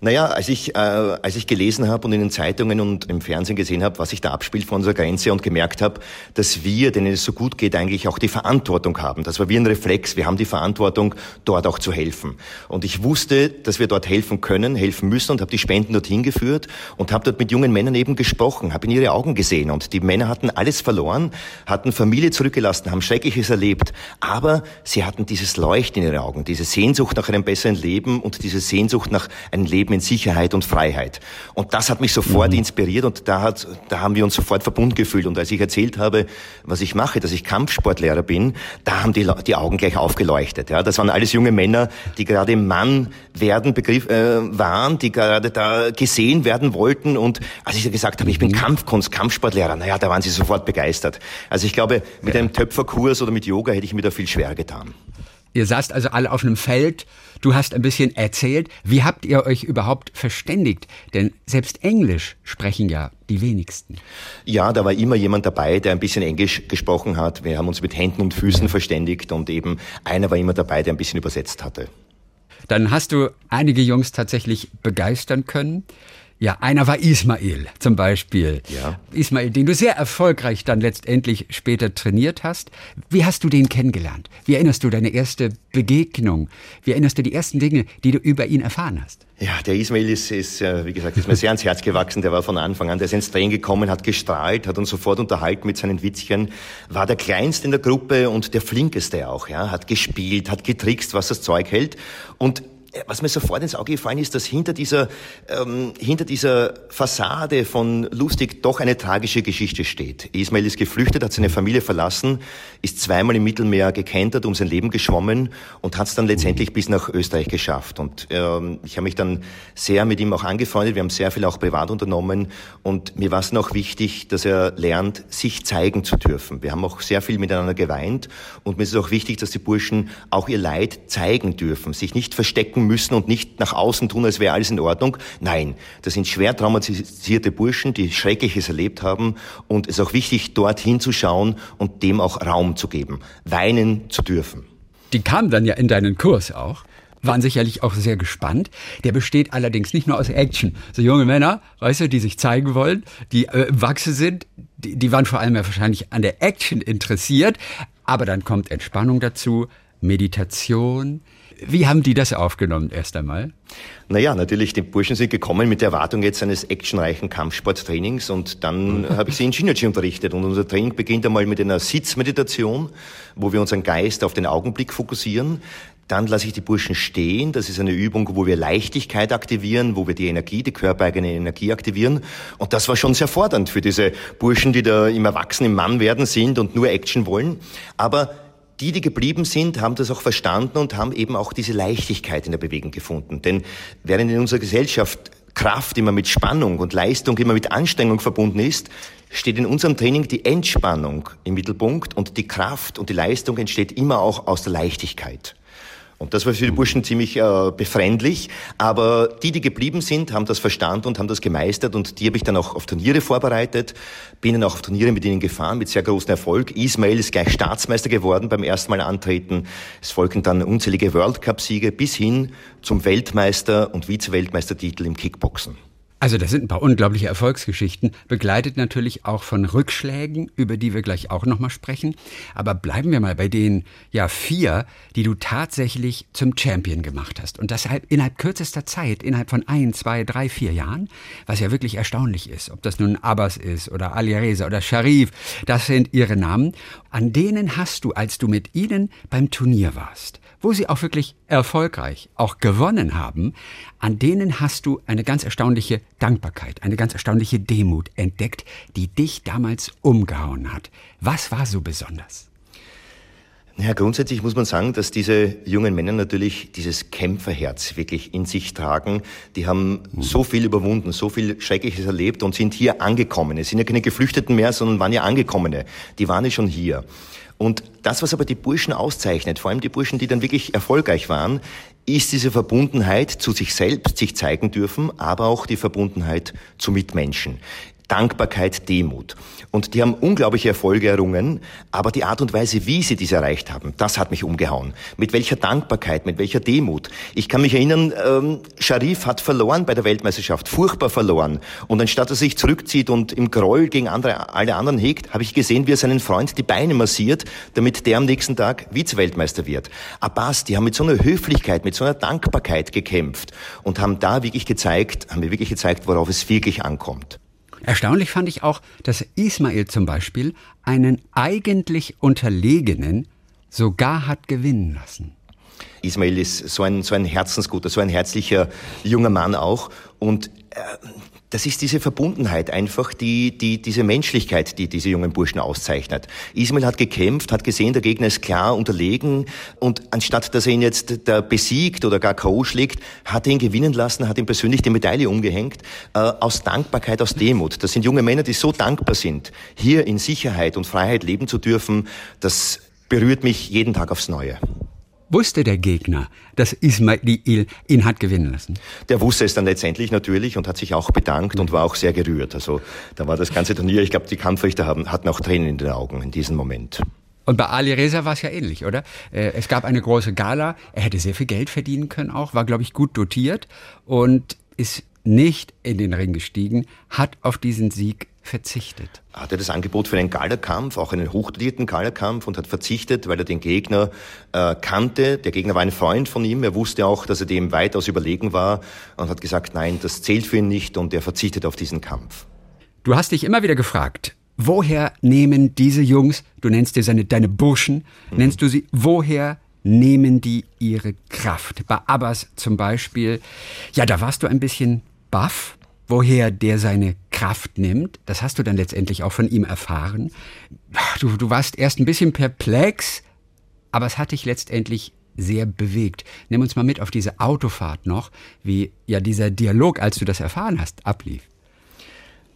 [0.00, 3.56] Naja, als ich, äh, als ich gelesen habe und in den Zeitungen und im Fernsehen
[3.56, 6.00] gesehen habe, was sich da abspielt vor unserer Grenze und gemerkt habe,
[6.34, 9.24] dass wir, denen es so gut geht, eigentlich auch die Verantwortung haben.
[9.24, 10.16] Das war wie ein Reflex.
[10.16, 12.36] Wir haben die Verantwortung, dort auch zu helfen.
[12.68, 16.22] Und ich wusste, dass wir dort helfen können, helfen müssen und habe die Spenden dorthin
[16.22, 19.72] geführt und habe dort mit jungen Männern eben gesprochen, habe in ihre Augen gesehen.
[19.72, 21.32] Und die Männer hatten alles verloren,
[21.66, 23.92] hatten Familie zurückgelassen, haben Schreckliches erlebt.
[24.20, 28.44] Aber sie hatten dieses Leuchten in ihren Augen, diese Sehnsucht nach einem besseren Leben und
[28.44, 31.20] diese Sehnsucht nach einem Leben Leben in Sicherheit und Freiheit.
[31.54, 32.58] Und das hat mich sofort mhm.
[32.58, 35.26] inspiriert und da, hat, da haben wir uns sofort verbunden gefühlt.
[35.26, 36.26] Und als ich erzählt habe,
[36.64, 38.54] was ich mache, dass ich Kampfsportlehrer bin,
[38.84, 40.70] da haben die, die Augen gleich aufgeleuchtet.
[40.70, 45.50] Ja, das waren alles junge Männer, die gerade Mann werden Begriff äh, waren, die gerade
[45.50, 47.16] da gesehen werden wollten.
[47.16, 48.56] Und als ich gesagt habe, ich bin mhm.
[48.56, 51.18] Kampfkunst, Kampfsportlehrer, naja, da waren sie sofort begeistert.
[51.50, 54.54] Also ich glaube, mit einem Töpferkurs oder mit Yoga hätte ich mir da viel schwerer
[54.54, 54.94] getan.
[55.54, 57.06] Ihr saßt also alle auf einem Feld,
[57.40, 58.68] du hast ein bisschen erzählt.
[58.84, 60.86] Wie habt ihr euch überhaupt verständigt?
[61.14, 63.96] Denn selbst Englisch sprechen ja die wenigsten.
[64.44, 67.44] Ja, da war immer jemand dabei, der ein bisschen Englisch gesprochen hat.
[67.44, 70.92] Wir haben uns mit Händen und Füßen verständigt und eben einer war immer dabei, der
[70.92, 71.88] ein bisschen übersetzt hatte.
[72.66, 75.84] Dann hast du einige Jungs tatsächlich begeistern können.
[76.40, 78.62] Ja, einer war Ismail zum Beispiel.
[78.68, 79.00] Ja.
[79.12, 82.70] Ismail, den du sehr erfolgreich dann letztendlich später trainiert hast.
[83.10, 84.30] Wie hast du den kennengelernt?
[84.44, 86.48] Wie erinnerst du deine erste Begegnung?
[86.84, 89.26] Wie erinnerst du die ersten Dinge, die du über ihn erfahren hast?
[89.40, 92.22] Ja, der Ismail ist, ist äh, wie gesagt, ist mir sehr ans Herz gewachsen.
[92.22, 95.18] Der war von Anfang an, der ist ins Training gekommen, hat gestrahlt, hat uns sofort
[95.18, 96.52] unterhalten mit seinen Witzchen,
[96.88, 101.14] war der Kleinste in der Gruppe und der Flinkeste auch, ja, hat gespielt, hat getrickst,
[101.14, 101.96] was das Zeug hält
[102.38, 102.62] und
[103.06, 105.08] was mir sofort ins Auge gefallen ist, dass hinter dieser,
[105.48, 110.30] ähm, hinter dieser Fassade von lustig doch eine tragische Geschichte steht.
[110.32, 112.40] Ismail ist geflüchtet, hat seine Familie verlassen,
[112.80, 115.50] ist zweimal im Mittelmeer gekentert, um sein Leben geschwommen
[115.82, 118.00] und hat es dann letztendlich bis nach Österreich geschafft.
[118.00, 119.42] Und ähm, ich habe mich dann
[119.74, 120.94] sehr mit ihm auch angefreundet.
[120.94, 122.48] Wir haben sehr viel auch privat unternommen
[122.82, 126.62] und mir war es noch wichtig, dass er lernt, sich zeigen zu dürfen.
[126.62, 128.28] Wir haben auch sehr viel miteinander geweint
[128.64, 132.14] und mir ist es auch wichtig, dass die Burschen auch ihr Leid zeigen dürfen, sich
[132.14, 135.16] nicht verstecken müssen und nicht nach außen tun, als wäre alles in Ordnung.
[135.40, 140.54] Nein, das sind schwer traumatisierte Burschen, die Schreckliches erlebt haben und es ist auch wichtig,
[140.54, 144.64] dort hinzuschauen und dem auch Raum zu geben, weinen zu dürfen.
[145.12, 146.84] Die kamen dann ja in deinen Kurs auch
[147.22, 148.70] waren sicherlich auch sehr gespannt.
[149.04, 150.76] Der besteht allerdings nicht nur aus Action.
[150.92, 155.12] So junge Männer, weißt du, die sich zeigen wollen, die äh, Wachse sind, die, die
[155.12, 157.58] waren vor allem ja wahrscheinlich an der Action interessiert.
[158.04, 159.66] Aber dann kommt Entspannung dazu,
[160.00, 161.20] Meditation,
[161.66, 163.52] wie haben die das aufgenommen erst einmal?
[164.08, 169.06] Naja, natürlich, die Burschen sind gekommen mit der Erwartung jetzt eines actionreichen Kampfsporttrainings und dann
[169.08, 172.90] habe ich sie in Shinergy unterrichtet und unser Training beginnt einmal mit einer Sitzmeditation,
[173.36, 175.60] wo wir unseren Geist auf den Augenblick fokussieren.
[176.06, 177.52] Dann lasse ich die Burschen stehen.
[177.52, 181.70] Das ist eine Übung, wo wir Leichtigkeit aktivieren, wo wir die Energie, die körpereigene Energie
[181.70, 182.22] aktivieren.
[182.56, 186.24] Und das war schon sehr fordernd für diese Burschen, die da im Erwachsenen Mann werden
[186.24, 187.60] sind und nur Action wollen.
[187.98, 188.30] Aber
[188.80, 192.52] die, die geblieben sind, haben das auch verstanden und haben eben auch diese Leichtigkeit in
[192.52, 193.42] der Bewegung gefunden.
[193.42, 193.62] Denn
[194.04, 198.90] während in unserer Gesellschaft Kraft immer mit Spannung und Leistung immer mit Anstrengung verbunden ist,
[199.30, 203.92] steht in unserem Training die Entspannung im Mittelpunkt und die Kraft und die Leistung entsteht
[203.92, 205.56] immer auch aus der Leichtigkeit.
[206.18, 208.48] Und das war für die Burschen ziemlich äh, befremdlich.
[208.76, 211.94] Aber die, die geblieben sind, haben das verstanden und haben das gemeistert.
[211.94, 213.94] Und die habe ich dann auch auf Turniere vorbereitet.
[214.40, 216.76] Bin dann auch auf Turniere mit ihnen gefahren, mit sehr großem Erfolg.
[216.76, 219.68] Ismail ist gleich Staatsmeister geworden beim ersten Mal antreten.
[220.02, 222.50] Es folgten dann unzählige World Cup-Siege bis hin
[222.82, 225.76] zum Weltmeister- und Vize-Weltmeistertitel im Kickboxen.
[226.20, 231.02] Also das sind ein paar unglaubliche Erfolgsgeschichten, begleitet natürlich auch von Rückschlägen, über die wir
[231.02, 232.16] gleich auch nochmal sprechen.
[232.54, 237.60] Aber bleiben wir mal bei den ja vier, die du tatsächlich zum Champion gemacht hast.
[237.60, 241.08] Und deshalb innerhalb kürzester Zeit, innerhalb von ein, zwei, drei, vier Jahren,
[241.46, 242.70] was ja wirklich erstaunlich ist.
[242.70, 245.30] Ob das nun Abbas ist oder Ali Reza oder Sharif,
[245.66, 246.72] das sind ihre Namen.
[247.10, 251.34] An denen hast du, als du mit ihnen beim Turnier warst, wo sie auch wirklich
[251.46, 253.54] erfolgreich auch gewonnen haben,
[253.98, 258.64] an denen hast du eine ganz erstaunliche Dankbarkeit, eine ganz erstaunliche Demut entdeckt,
[258.96, 260.90] die dich damals umgehauen hat.
[261.20, 262.48] Was war so besonders?
[263.80, 268.74] Ja, grundsätzlich muss man sagen, dass diese jungen Männer natürlich dieses Kämpferherz wirklich in sich
[268.74, 269.22] tragen.
[269.54, 273.56] Die haben so viel überwunden, so viel Schreckliches erlebt und sind hier angekommen.
[273.56, 275.84] Es sind ja keine Geflüchteten mehr, sondern waren ja Angekommene.
[276.18, 277.04] Die waren ja schon hier.
[277.58, 281.28] Und das, was aber die Burschen auszeichnet, vor allem die Burschen, die dann wirklich erfolgreich
[281.28, 281.60] waren,
[282.06, 287.58] ist diese Verbundenheit zu sich selbst, sich zeigen dürfen, aber auch die Verbundenheit zu Mitmenschen.
[288.08, 289.36] Dankbarkeit, Demut.
[289.70, 293.70] Und die haben unglaubliche Erfolge errungen, aber die Art und Weise, wie sie dies erreicht
[293.70, 294.94] haben, das hat mich umgehauen.
[295.18, 297.10] Mit welcher Dankbarkeit, mit welcher Demut.
[297.34, 301.60] Ich kann mich erinnern, ähm, Sharif hat verloren bei der Weltmeisterschaft, furchtbar verloren.
[301.86, 305.52] Und anstatt er sich zurückzieht und im Groll gegen andere, alle anderen hegt, habe ich
[305.52, 307.44] gesehen, wie er seinen Freund die Beine massiert,
[307.74, 309.90] damit der am nächsten Tag Vize-Weltmeister wird.
[310.20, 314.42] Abbas, die haben mit so einer Höflichkeit, mit so einer Dankbarkeit gekämpft und haben da
[314.42, 317.38] wirklich gezeigt, haben mir wirklich gezeigt, worauf es wirklich ankommt.
[317.82, 323.28] Erstaunlich fand ich auch, dass Ismail zum Beispiel einen eigentlich Unterlegenen
[323.70, 325.37] sogar hat gewinnen lassen.
[326.02, 328.68] Ismail ist so ein, so ein Herzensguter, so ein herzlicher
[329.04, 329.90] junger Mann auch.
[330.18, 330.80] Und äh,
[331.50, 336.26] das ist diese Verbundenheit einfach, die, die, diese Menschlichkeit, die diese jungen Burschen auszeichnet.
[336.52, 339.46] Ismail hat gekämpft, hat gesehen, der Gegner ist klar unterlegen
[339.80, 342.64] und anstatt, dass er ihn jetzt da besiegt oder gar K.O.
[342.64, 345.78] schlägt, hat er ihn gewinnen lassen, hat ihm persönlich die Medaille umgehängt,
[346.12, 347.82] äh, aus Dankbarkeit, aus Demut.
[347.82, 351.56] Das sind junge Männer, die so dankbar sind, hier in Sicherheit und Freiheit leben zu
[351.56, 352.08] dürfen,
[352.40, 354.58] das berührt mich jeden Tag aufs Neue.
[355.30, 357.20] Wusste der Gegner, dass Ismail
[357.86, 358.78] ihn hat gewinnen lassen?
[359.10, 362.14] Der wusste es dann letztendlich natürlich und hat sich auch bedankt und war auch sehr
[362.14, 362.54] gerührt.
[362.54, 362.80] Also
[363.14, 365.90] da war das ganze Turnier, ich glaube, die Kampfrichter haben, hatten auch Tränen in den
[365.90, 367.02] Augen in diesem Moment.
[367.44, 369.04] Und bei Ali Reza war es ja ähnlich, oder?
[369.30, 372.64] Äh, es gab eine große Gala, er hätte sehr viel Geld verdienen können auch, war,
[372.64, 373.68] glaube ich, gut dotiert
[374.04, 379.22] und ist nicht in den Ring gestiegen, hat auf diesen Sieg verzichtet.
[379.32, 383.38] Hat er das Angebot für einen Gallerkampf, auch einen hochdotierten Gallerkampf und hat verzichtet, weil
[383.38, 384.10] er den Gegner
[384.52, 385.38] äh, kannte.
[385.38, 386.64] Der Gegner war ein Freund von ihm.
[386.64, 388.80] Er wusste auch, dass er dem weitaus überlegen war
[389.16, 392.46] und hat gesagt, nein, das zählt für ihn nicht und er verzichtet auf diesen Kampf.
[393.04, 397.48] Du hast dich immer wieder gefragt, woher nehmen diese Jungs, du nennst dir seine, deine
[397.48, 398.38] Burschen, mhm.
[398.38, 401.86] nennst du sie, woher nehmen die ihre Kraft?
[401.86, 403.40] Bei Abbas zum Beispiel,
[403.92, 405.77] ja, da warst du ein bisschen baff
[406.08, 408.18] woher der seine Kraft nimmt.
[408.26, 410.32] Das hast du dann letztendlich auch von ihm erfahren.
[411.20, 413.22] Du, du warst erst ein bisschen perplex,
[413.92, 416.24] aber es hat dich letztendlich sehr bewegt.
[416.48, 418.30] Nimm uns mal mit auf diese Autofahrt noch,
[418.64, 421.42] wie ja dieser Dialog, als du das erfahren hast, ablief.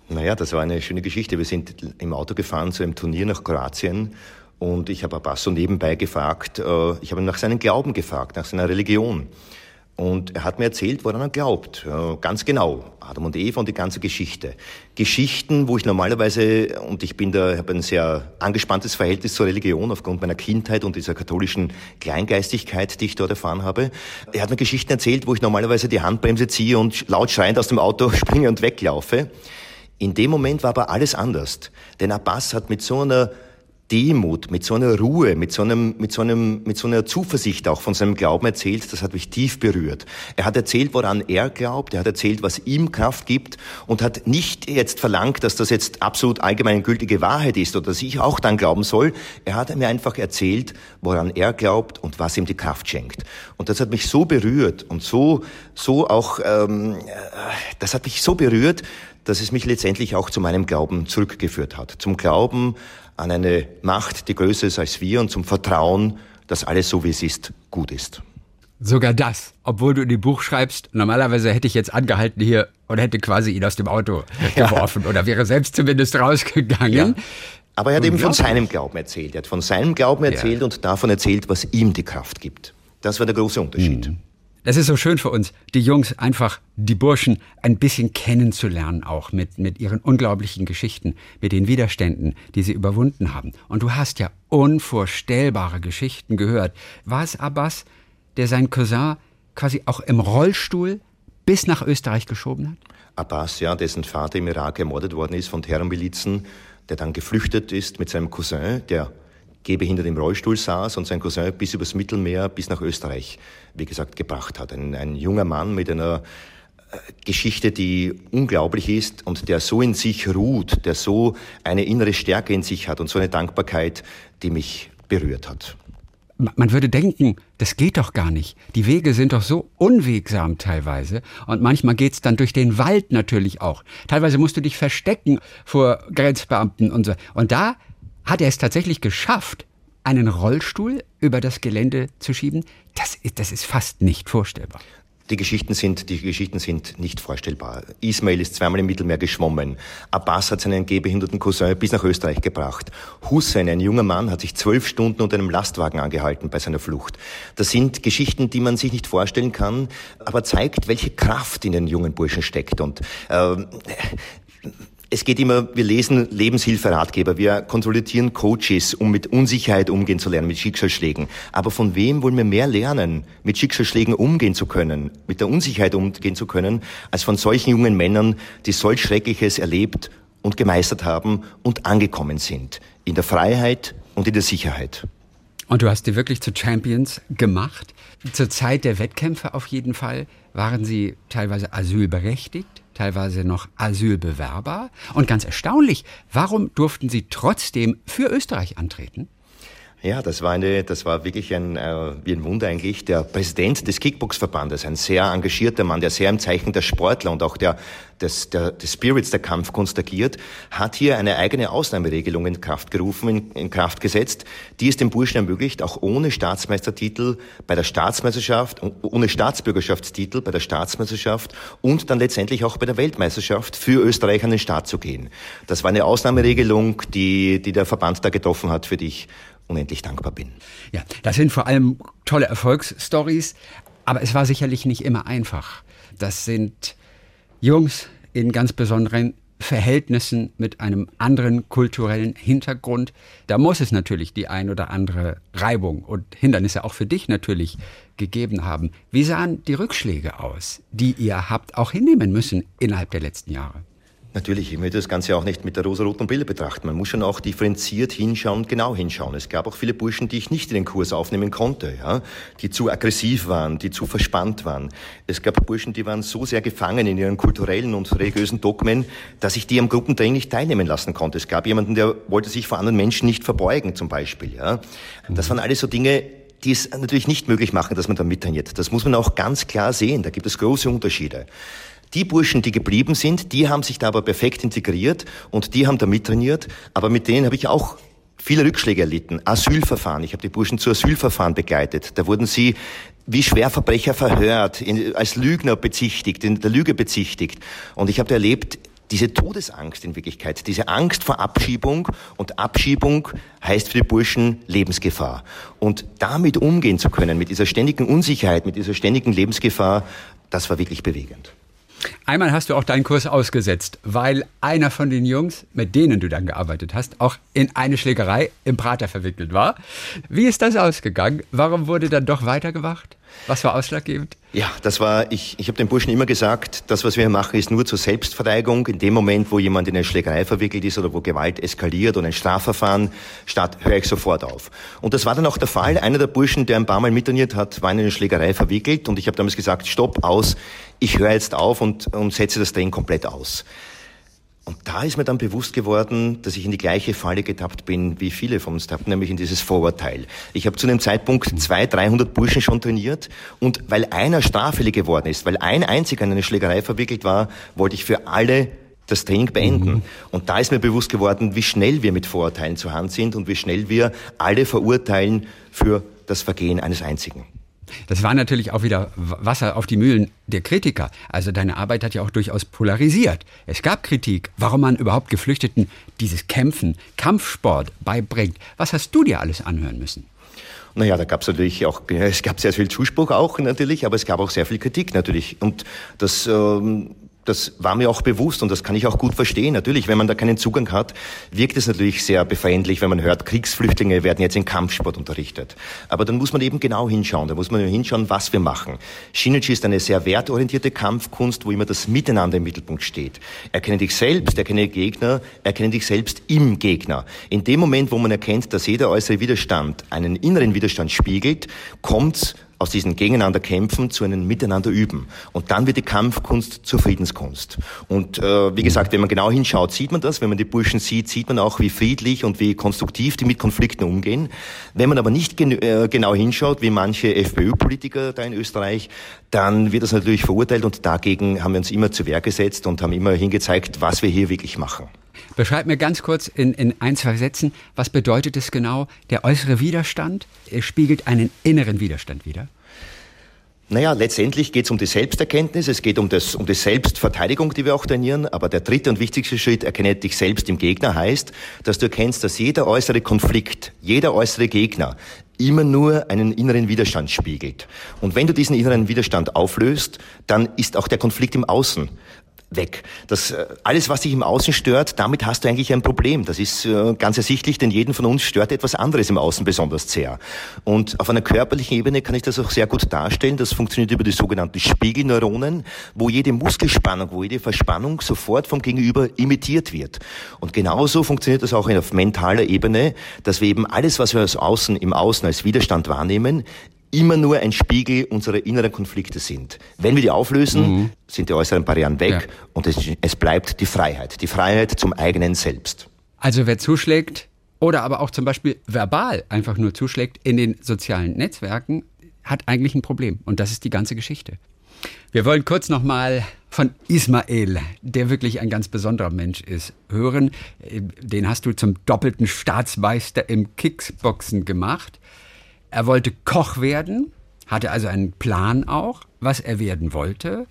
[0.08, 1.38] Naja, das war eine schöne Geschichte.
[1.38, 4.14] Wir sind im Auto gefahren zu einem Turnier nach Kroatien
[4.58, 8.36] und ich habe Abbas so nebenbei gefragt, äh, ich habe ihn nach seinem Glauben gefragt,
[8.36, 9.28] nach seiner Religion.
[9.94, 11.86] Und er hat mir erzählt, woran er glaubt.
[12.22, 12.84] Ganz genau.
[12.98, 14.54] Adam und Eva und die ganze Geschichte.
[14.94, 19.90] Geschichten, wo ich normalerweise, und ich bin da, habe ein sehr angespanntes Verhältnis zur Religion
[19.92, 23.90] aufgrund meiner Kindheit und dieser katholischen Kleingeistigkeit, die ich dort erfahren habe.
[24.32, 27.68] Er hat mir Geschichten erzählt, wo ich normalerweise die Handbremse ziehe und laut schreiend aus
[27.68, 29.30] dem Auto springe und weglaufe.
[29.98, 31.60] In dem Moment war aber alles anders.
[32.00, 33.30] Denn Abbas hat mit so einer
[33.92, 37.68] Demut, mit so einer Ruhe, mit so einem, mit so einem, mit so einer Zuversicht
[37.68, 40.06] auch von seinem Glauben erzählt, das hat mich tief berührt.
[40.36, 44.26] Er hat erzählt, woran er glaubt, er hat erzählt, was ihm Kraft gibt und hat
[44.26, 48.56] nicht jetzt verlangt, dass das jetzt absolut allgemeingültige Wahrheit ist oder dass ich auch dann
[48.56, 49.12] glauben soll.
[49.44, 53.24] Er hat mir einfach erzählt, woran er glaubt und was ihm die Kraft schenkt.
[53.58, 56.96] Und das hat mich so berührt und so, so auch, ähm,
[57.78, 58.82] das hat mich so berührt,
[59.24, 61.94] dass es mich letztendlich auch zu meinem Glauben zurückgeführt hat.
[61.98, 62.74] Zum Glauben
[63.22, 67.10] an eine Macht, die größer ist als wir und zum Vertrauen, dass alles so wie
[67.10, 68.20] es ist, gut ist.
[68.80, 72.98] Sogar das, obwohl du in dem Buch schreibst, normalerweise hätte ich jetzt angehalten hier und
[72.98, 74.24] hätte quasi ihn aus dem Auto
[74.56, 75.10] geworfen ja.
[75.10, 77.14] oder wäre selbst zumindest rausgegangen.
[77.16, 77.22] Ja.
[77.76, 79.34] Aber er hat eben von seinem Glauben erzählt.
[79.34, 80.64] Er hat von seinem Glauben erzählt ja.
[80.64, 82.74] und davon erzählt, was ihm die Kraft gibt.
[83.00, 84.08] Das war der große Unterschied.
[84.08, 84.18] Mhm.
[84.64, 89.32] Das ist so schön für uns, die Jungs einfach, die Burschen, ein bisschen kennenzulernen auch
[89.32, 93.52] mit, mit ihren unglaublichen Geschichten, mit den Widerständen, die sie überwunden haben.
[93.68, 96.76] Und du hast ja unvorstellbare Geschichten gehört.
[97.04, 97.84] War es Abbas,
[98.36, 99.16] der seinen Cousin
[99.56, 101.00] quasi auch im Rollstuhl
[101.44, 102.78] bis nach Österreich geschoben hat?
[103.16, 106.46] Abbas, ja, dessen Vater im Irak ermordet worden ist von Terrormilizen,
[106.88, 109.10] der dann geflüchtet ist mit seinem Cousin, der
[109.64, 113.38] gehbehindert im Rollstuhl saß und sein Cousin bis übers Mittelmeer bis nach Österreich,
[113.74, 114.72] wie gesagt, gebracht hat.
[114.72, 116.22] Ein, ein junger Mann mit einer
[117.24, 122.52] Geschichte, die unglaublich ist und der so in sich ruht, der so eine innere Stärke
[122.52, 124.02] in sich hat und so eine Dankbarkeit,
[124.42, 125.76] die mich berührt hat.
[126.56, 128.56] Man würde denken, das geht doch gar nicht.
[128.74, 131.22] Die Wege sind doch so unwegsam teilweise.
[131.46, 133.84] Und manchmal geht's dann durch den Wald natürlich auch.
[134.08, 137.12] Teilweise musst du dich verstecken vor Grenzbeamten und so.
[137.34, 137.76] Und da
[138.24, 139.66] hat er es tatsächlich geschafft,
[140.04, 142.64] einen Rollstuhl über das Gelände zu schieben.
[142.94, 144.80] Das ist, das ist fast nicht vorstellbar.
[145.30, 147.84] Die Geschichten sind, die Geschichten sind nicht vorstellbar.
[148.00, 149.76] Ismail ist zweimal im Mittelmeer geschwommen.
[150.10, 152.90] Abbas hat seinen gehbehinderten Cousin bis nach Österreich gebracht.
[153.30, 157.18] Hussein, ein junger Mann, hat sich zwölf Stunden unter einem Lastwagen angehalten bei seiner Flucht.
[157.54, 161.86] Das sind Geschichten, die man sich nicht vorstellen kann, aber zeigt, welche Kraft in den
[161.86, 162.80] jungen Burschen steckt.
[162.80, 163.56] Und äh,
[165.12, 170.48] es geht immer, wir lesen Lebenshilferatgeber, wir konsolidieren Coaches, um mit Unsicherheit umgehen zu lernen,
[170.48, 171.28] mit Schicksalsschlägen.
[171.52, 175.94] Aber von wem wollen wir mehr lernen, mit Schicksalsschlägen umgehen zu können, mit der Unsicherheit
[175.94, 181.42] umgehen zu können, als von solchen jungen Männern, die solch Schreckliches erlebt und gemeistert haben
[181.62, 182.80] und angekommen sind.
[183.04, 185.06] In der Freiheit und in der Sicherheit.
[185.68, 187.92] Und du hast die wirklich zu Champions gemacht.
[188.32, 194.90] Zur Zeit der Wettkämpfe auf jeden Fall waren sie teilweise asylberechtigt teilweise noch Asylbewerber.
[195.14, 199.28] Und ganz erstaunlich, warum durften sie trotzdem für Österreich antreten?
[200.04, 203.04] Ja, das war eine, das war wirklich ein, äh, wie ein Wunder eigentlich.
[203.04, 207.40] Der Präsident des Kickboxverbandes, ein sehr engagierter Mann, der sehr im Zeichen der Sportler und
[207.40, 207.78] auch der,
[208.20, 210.38] des, der, des Spirits der Kampfkunst agiert,
[210.72, 214.44] hat hier eine eigene Ausnahmeregelung in Kraft gerufen, in, in Kraft gesetzt,
[214.80, 217.38] die es dem Burschen ermöglicht, auch ohne Staatsmeistertitel
[217.68, 223.76] bei der Staatsmeisterschaft, ohne Staatsbürgerschaftstitel bei der Staatsmeisterschaft und dann letztendlich auch bei der Weltmeisterschaft
[223.76, 225.30] für Österreich an den Start zu gehen.
[225.68, 229.28] Das war eine Ausnahmeregelung, die, die der Verband da getroffen hat, für dich
[229.66, 230.52] unendlich dankbar bin.
[230.92, 233.54] Ja, das sind vor allem tolle Erfolgsstories,
[234.04, 235.82] aber es war sicherlich nicht immer einfach.
[236.18, 236.96] Das sind
[237.60, 243.12] Jungs in ganz besonderen Verhältnissen mit einem anderen kulturellen Hintergrund.
[243.46, 247.78] Da muss es natürlich die ein oder andere Reibung und Hindernisse auch für dich natürlich
[248.16, 248.90] gegeben haben.
[249.10, 253.84] Wie sahen die Rückschläge aus, die ihr habt auch hinnehmen müssen innerhalb der letzten Jahre?
[254.34, 256.86] Natürlich, ich möchte das Ganze auch nicht mit der rosa-roten Brille betrachten.
[256.86, 259.34] Man muss schon auch differenziert hinschauen genau hinschauen.
[259.34, 262.22] Es gab auch viele Burschen, die ich nicht in den Kurs aufnehmen konnte, ja,
[262.60, 264.88] die zu aggressiv waren, die zu verspannt waren.
[265.26, 269.04] Es gab Burschen, die waren so sehr gefangen in ihren kulturellen und religiösen Dogmen,
[269.40, 271.36] dass ich die am Gruppentraining nicht teilnehmen lassen konnte.
[271.36, 274.54] Es gab jemanden, der wollte sich vor anderen Menschen nicht verbeugen, zum Beispiel.
[274.54, 274.80] Ja.
[275.28, 276.22] Das waren alles so Dinge,
[276.64, 278.78] die es natürlich nicht möglich machen, dass man da mittrainiert.
[278.78, 280.22] Das muss man auch ganz klar sehen.
[280.22, 281.46] Da gibt es große Unterschiede.
[282.14, 285.98] Die Burschen, die geblieben sind, die haben sich da aber perfekt integriert und die haben
[285.98, 286.68] da mittrainiert.
[286.92, 287.96] Aber mit denen habe ich auch
[288.36, 289.40] viele Rückschläge erlitten.
[289.44, 290.22] Asylverfahren.
[290.24, 292.18] Ich habe die Burschen zu Asylverfahren begleitet.
[292.18, 292.74] Da wurden sie
[293.26, 297.60] wie Schwerverbrecher verhört, in, als Lügner bezichtigt, in der Lüge bezichtigt.
[297.94, 298.78] Und ich habe erlebt,
[299.10, 303.28] diese Todesangst in Wirklichkeit, diese Angst vor Abschiebung und Abschiebung
[303.64, 305.44] heißt für die Burschen Lebensgefahr.
[305.78, 310.04] Und damit umgehen zu können, mit dieser ständigen Unsicherheit, mit dieser ständigen Lebensgefahr,
[310.50, 311.52] das war wirklich bewegend.
[312.26, 316.28] Einmal hast du auch deinen Kurs ausgesetzt, weil einer von den Jungs, mit denen du
[316.28, 319.76] dann gearbeitet hast, auch in eine Schlägerei im Prater verwickelt war.
[320.28, 321.42] Wie ist das ausgegangen?
[321.52, 323.16] Warum wurde dann doch weitergewacht?
[323.46, 324.36] Was war ausschlaggebend?
[324.52, 327.58] Ja, das war, ich, ich habe den Burschen immer gesagt, das, was wir hier machen,
[327.58, 328.86] ist nur zur Selbstverteidigung.
[328.86, 332.26] In dem Moment, wo jemand in eine Schlägerei verwickelt ist oder wo Gewalt eskaliert oder
[332.26, 333.10] ein Strafverfahren
[333.46, 334.70] statt, höre ich sofort auf.
[335.00, 335.98] Und das war dann auch der Fall.
[335.98, 339.18] Einer der Burschen, der ein paar Mal mittrainiert hat, war in eine Schlägerei verwickelt und
[339.18, 340.56] ich habe damals gesagt, stopp, aus,
[340.98, 343.64] ich höre jetzt auf und, und setze das Training komplett aus.
[344.64, 348.20] Und da ist mir dann bewusst geworden, dass ich in die gleiche Falle getappt bin,
[348.20, 350.26] wie viele von uns tappen, nämlich in dieses Vorurteil.
[350.52, 355.26] Ich habe zu dem Zeitpunkt zwei, 300 Burschen schon trainiert und weil einer straffällig geworden
[355.26, 358.68] ist, weil ein einziger in eine Schlägerei verwickelt war, wollte ich für alle
[359.08, 359.94] das Training beenden.
[359.94, 360.02] Mhm.
[360.30, 363.48] Und da ist mir bewusst geworden, wie schnell wir mit Vorurteilen zur Hand sind und
[363.48, 367.44] wie schnell wir alle verurteilen für das Vergehen eines einzigen.
[368.06, 371.10] Das war natürlich auch wieder Wasser auf die Mühlen der Kritiker.
[371.28, 373.44] Also deine Arbeit hat ja auch durchaus polarisiert.
[373.66, 378.56] Es gab Kritik, warum man überhaupt Geflüchteten dieses Kämpfen, Kampfsport beibringt.
[378.76, 380.26] Was hast du dir alles anhören müssen?
[380.94, 384.26] Naja, da gab es natürlich auch, es gab sehr viel Zuspruch auch natürlich, aber es
[384.26, 385.56] gab auch sehr viel Kritik natürlich.
[385.60, 385.84] Und
[386.18, 389.74] das ähm, das war mir auch bewusst und das kann ich auch gut verstehen.
[389.74, 391.12] Natürlich, wenn man da keinen Zugang hat,
[391.50, 395.74] wirkt es natürlich sehr befremdlich, wenn man hört, Kriegsflüchtlinge werden jetzt in Kampfsport unterrichtet.
[396.08, 397.48] Aber dann muss man eben genau hinschauen.
[397.48, 398.98] Da muss man hinschauen, was wir machen.
[399.32, 403.40] Shinichi ist eine sehr wertorientierte Kampfkunst, wo immer das Miteinander im Mittelpunkt steht.
[403.72, 407.24] Erkenne dich selbst, erkenne Gegner, erkenne dich selbst im Gegner.
[407.50, 411.66] In dem Moment, wo man erkennt, dass jeder äußere Widerstand einen inneren Widerstand spiegelt,
[412.02, 415.28] kommt's aus diesen Gegeneinander kämpfen zu einem Miteinander üben.
[415.52, 417.78] Und dann wird die Kampfkunst zur Friedenskunst.
[418.08, 420.40] Und äh, wie gesagt, wenn man genau hinschaut, sieht man das.
[420.40, 423.58] Wenn man die Burschen sieht, sieht man auch, wie friedlich und wie konstruktiv die mit
[423.58, 424.48] Konflikten umgehen.
[424.94, 429.08] Wenn man aber nicht gen äh, genau hinschaut, wie manche FPÖ-Politiker da in Österreich,
[429.50, 433.00] dann wird das natürlich verurteilt und dagegen haben wir uns immer zu Wehr gesetzt und
[433.00, 435.08] haben immer hingezeigt, was wir hier wirklich machen.
[435.56, 439.08] Beschreib mir ganz kurz in, in ein, zwei Sätzen, was bedeutet es genau?
[439.30, 442.68] Der äußere Widerstand er spiegelt einen inneren Widerstand wider.
[443.88, 447.84] Naja, letztendlich geht es um die Selbsterkenntnis, es geht um, das, um die Selbstverteidigung, die
[447.84, 451.52] wir auch trainieren, aber der dritte und wichtigste Schritt, erkenne dich selbst im Gegner, heißt,
[451.84, 455.18] dass du erkennst, dass jeder äußere Konflikt, jeder äußere Gegner
[455.58, 457.86] immer nur einen inneren Widerstand spiegelt.
[458.22, 462.08] Und wenn du diesen inneren Widerstand auflöst, dann ist auch der Konflikt im Außen
[462.76, 463.02] weg.
[463.26, 466.44] Das, äh, alles, was dich im Außen stört, damit hast du eigentlich ein Problem.
[466.44, 470.10] Das ist äh, ganz ersichtlich, denn jeden von uns stört etwas anderes im Außen besonders
[470.10, 470.38] sehr.
[470.84, 473.56] Und auf einer körperlichen Ebene kann ich das auch sehr gut darstellen.
[473.56, 479.28] Das funktioniert über die sogenannten Spiegelneuronen, wo jede Muskelspannung, wo jede Verspannung sofort vom Gegenüber
[479.36, 480.18] imitiert wird.
[480.60, 484.56] Und genauso funktioniert das auch auf mentaler Ebene, dass wir eben alles, was wir aus
[484.56, 486.64] Außen, im Außen als Widerstand wahrnehmen,
[487.12, 489.78] immer nur ein Spiegel unserer inneren Konflikte sind.
[489.98, 491.10] Wenn wir die auflösen, mhm.
[491.28, 492.54] sind die äußeren Barrieren weg ja.
[492.72, 494.40] und es, es bleibt die Freiheit.
[494.40, 496.08] Die Freiheit zum eigenen Selbst.
[496.38, 497.48] Also wer zuschlägt
[497.78, 502.04] oder aber auch zum Beispiel verbal einfach nur zuschlägt in den sozialen Netzwerken,
[502.42, 503.40] hat eigentlich ein Problem.
[503.44, 504.58] Und das ist die ganze Geschichte.
[505.32, 510.50] Wir wollen kurz nochmal von Ismael, der wirklich ein ganz besonderer Mensch ist, hören.
[511.20, 515.20] Den hast du zum doppelten Staatsmeister im Kickboxen gemacht.
[515.92, 517.32] Er wollte Koch werden,
[517.66, 520.66] hatte also einen Plan auch, was er werden wollte.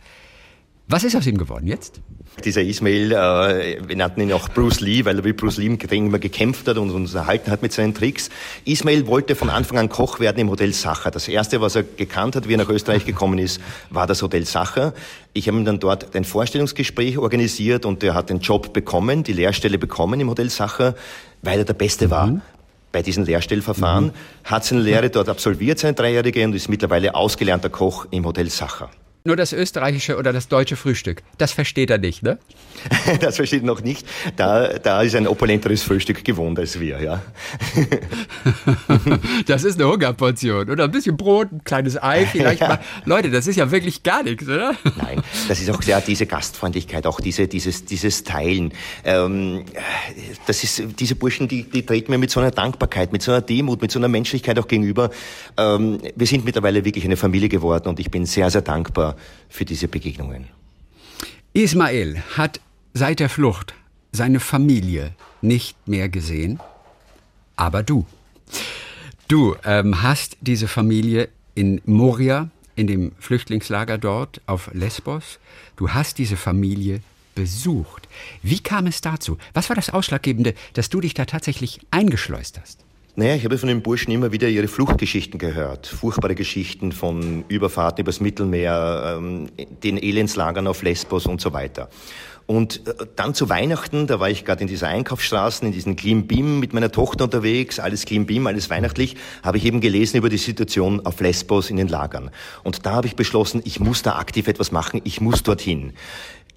[0.87, 2.01] Was ist aus ihm geworden jetzt?
[2.43, 5.75] Dieser Ismail, äh, wir nannten ihn auch Bruce Lee, weil er wie Bruce Lee im
[5.75, 8.31] Ring immer gekämpft hat und uns erhalten hat mit seinen Tricks.
[8.65, 11.11] Ismail wollte von Anfang an Koch werden im Hotel Sacher.
[11.11, 14.45] Das erste, was er gekannt hat, wie er nach Österreich gekommen ist, war das Hotel
[14.47, 14.95] Sacher.
[15.33, 19.33] Ich habe ihm dann dort ein Vorstellungsgespräch organisiert und er hat den Job bekommen, die
[19.33, 20.95] Lehrstelle bekommen im Hotel Sacher,
[21.43, 22.25] weil er der Beste war.
[22.25, 22.41] Mhm
[22.91, 24.11] bei diesen Lehrstellverfahren, mhm.
[24.43, 28.89] hat seine Lehre dort absolviert, seine Dreijährige, und ist mittlerweile ausgelernter Koch im Hotel Sacher.
[29.23, 32.39] Nur das österreichische oder das deutsche Frühstück, das versteht er nicht, ne?
[33.19, 34.07] das versteht er noch nicht.
[34.35, 37.21] Da, da ist ein opulenteres Frühstück gewohnt als wir, ja.
[39.45, 40.71] das ist eine Hungerportion.
[40.71, 42.67] Oder ein bisschen Brot, ein kleines Ei vielleicht ja.
[42.69, 42.79] mal.
[43.05, 44.73] Leute, das ist ja wirklich gar nichts, oder?
[44.97, 48.73] Nein, das ist auch sehr diese Gastfreundlichkeit, auch diese, dieses, dieses Teilen.
[49.03, 49.65] Ähm,
[50.47, 53.41] das ist, diese Burschen, die, die treten mir mit so einer Dankbarkeit, mit so einer
[53.41, 55.11] Demut, mit so einer Menschlichkeit auch gegenüber.
[55.57, 59.10] Ähm, wir sind mittlerweile wirklich eine Familie geworden und ich bin sehr, sehr dankbar
[59.49, 60.47] für diese Begegnungen.
[61.53, 62.59] Ismael hat
[62.93, 63.73] seit der Flucht
[64.11, 66.59] seine Familie nicht mehr gesehen,
[67.55, 68.05] aber du.
[69.27, 75.39] Du ähm, hast diese Familie in Moria, in dem Flüchtlingslager dort auf Lesbos.
[75.75, 77.01] Du hast diese Familie
[77.35, 78.07] besucht.
[78.43, 79.37] Wie kam es dazu?
[79.53, 82.83] Was war das Ausschlaggebende, dass du dich da tatsächlich eingeschleust hast?
[83.15, 85.85] Naja, ich habe von den Burschen immer wieder ihre Fluchtgeschichten gehört.
[85.85, 89.49] Furchtbare Geschichten von Überfahrten übers Mittelmeer, ähm,
[89.83, 91.89] den Elendslagern auf Lesbos und so weiter.
[92.45, 96.59] Und äh, dann zu Weihnachten, da war ich gerade in dieser Einkaufsstraßen, in diesem Klimbim
[96.59, 101.05] mit meiner Tochter unterwegs, alles Klimbim, alles weihnachtlich, habe ich eben gelesen über die Situation
[101.05, 102.31] auf Lesbos in den Lagern.
[102.63, 105.93] Und da habe ich beschlossen, ich muss da aktiv etwas machen, ich muss dorthin.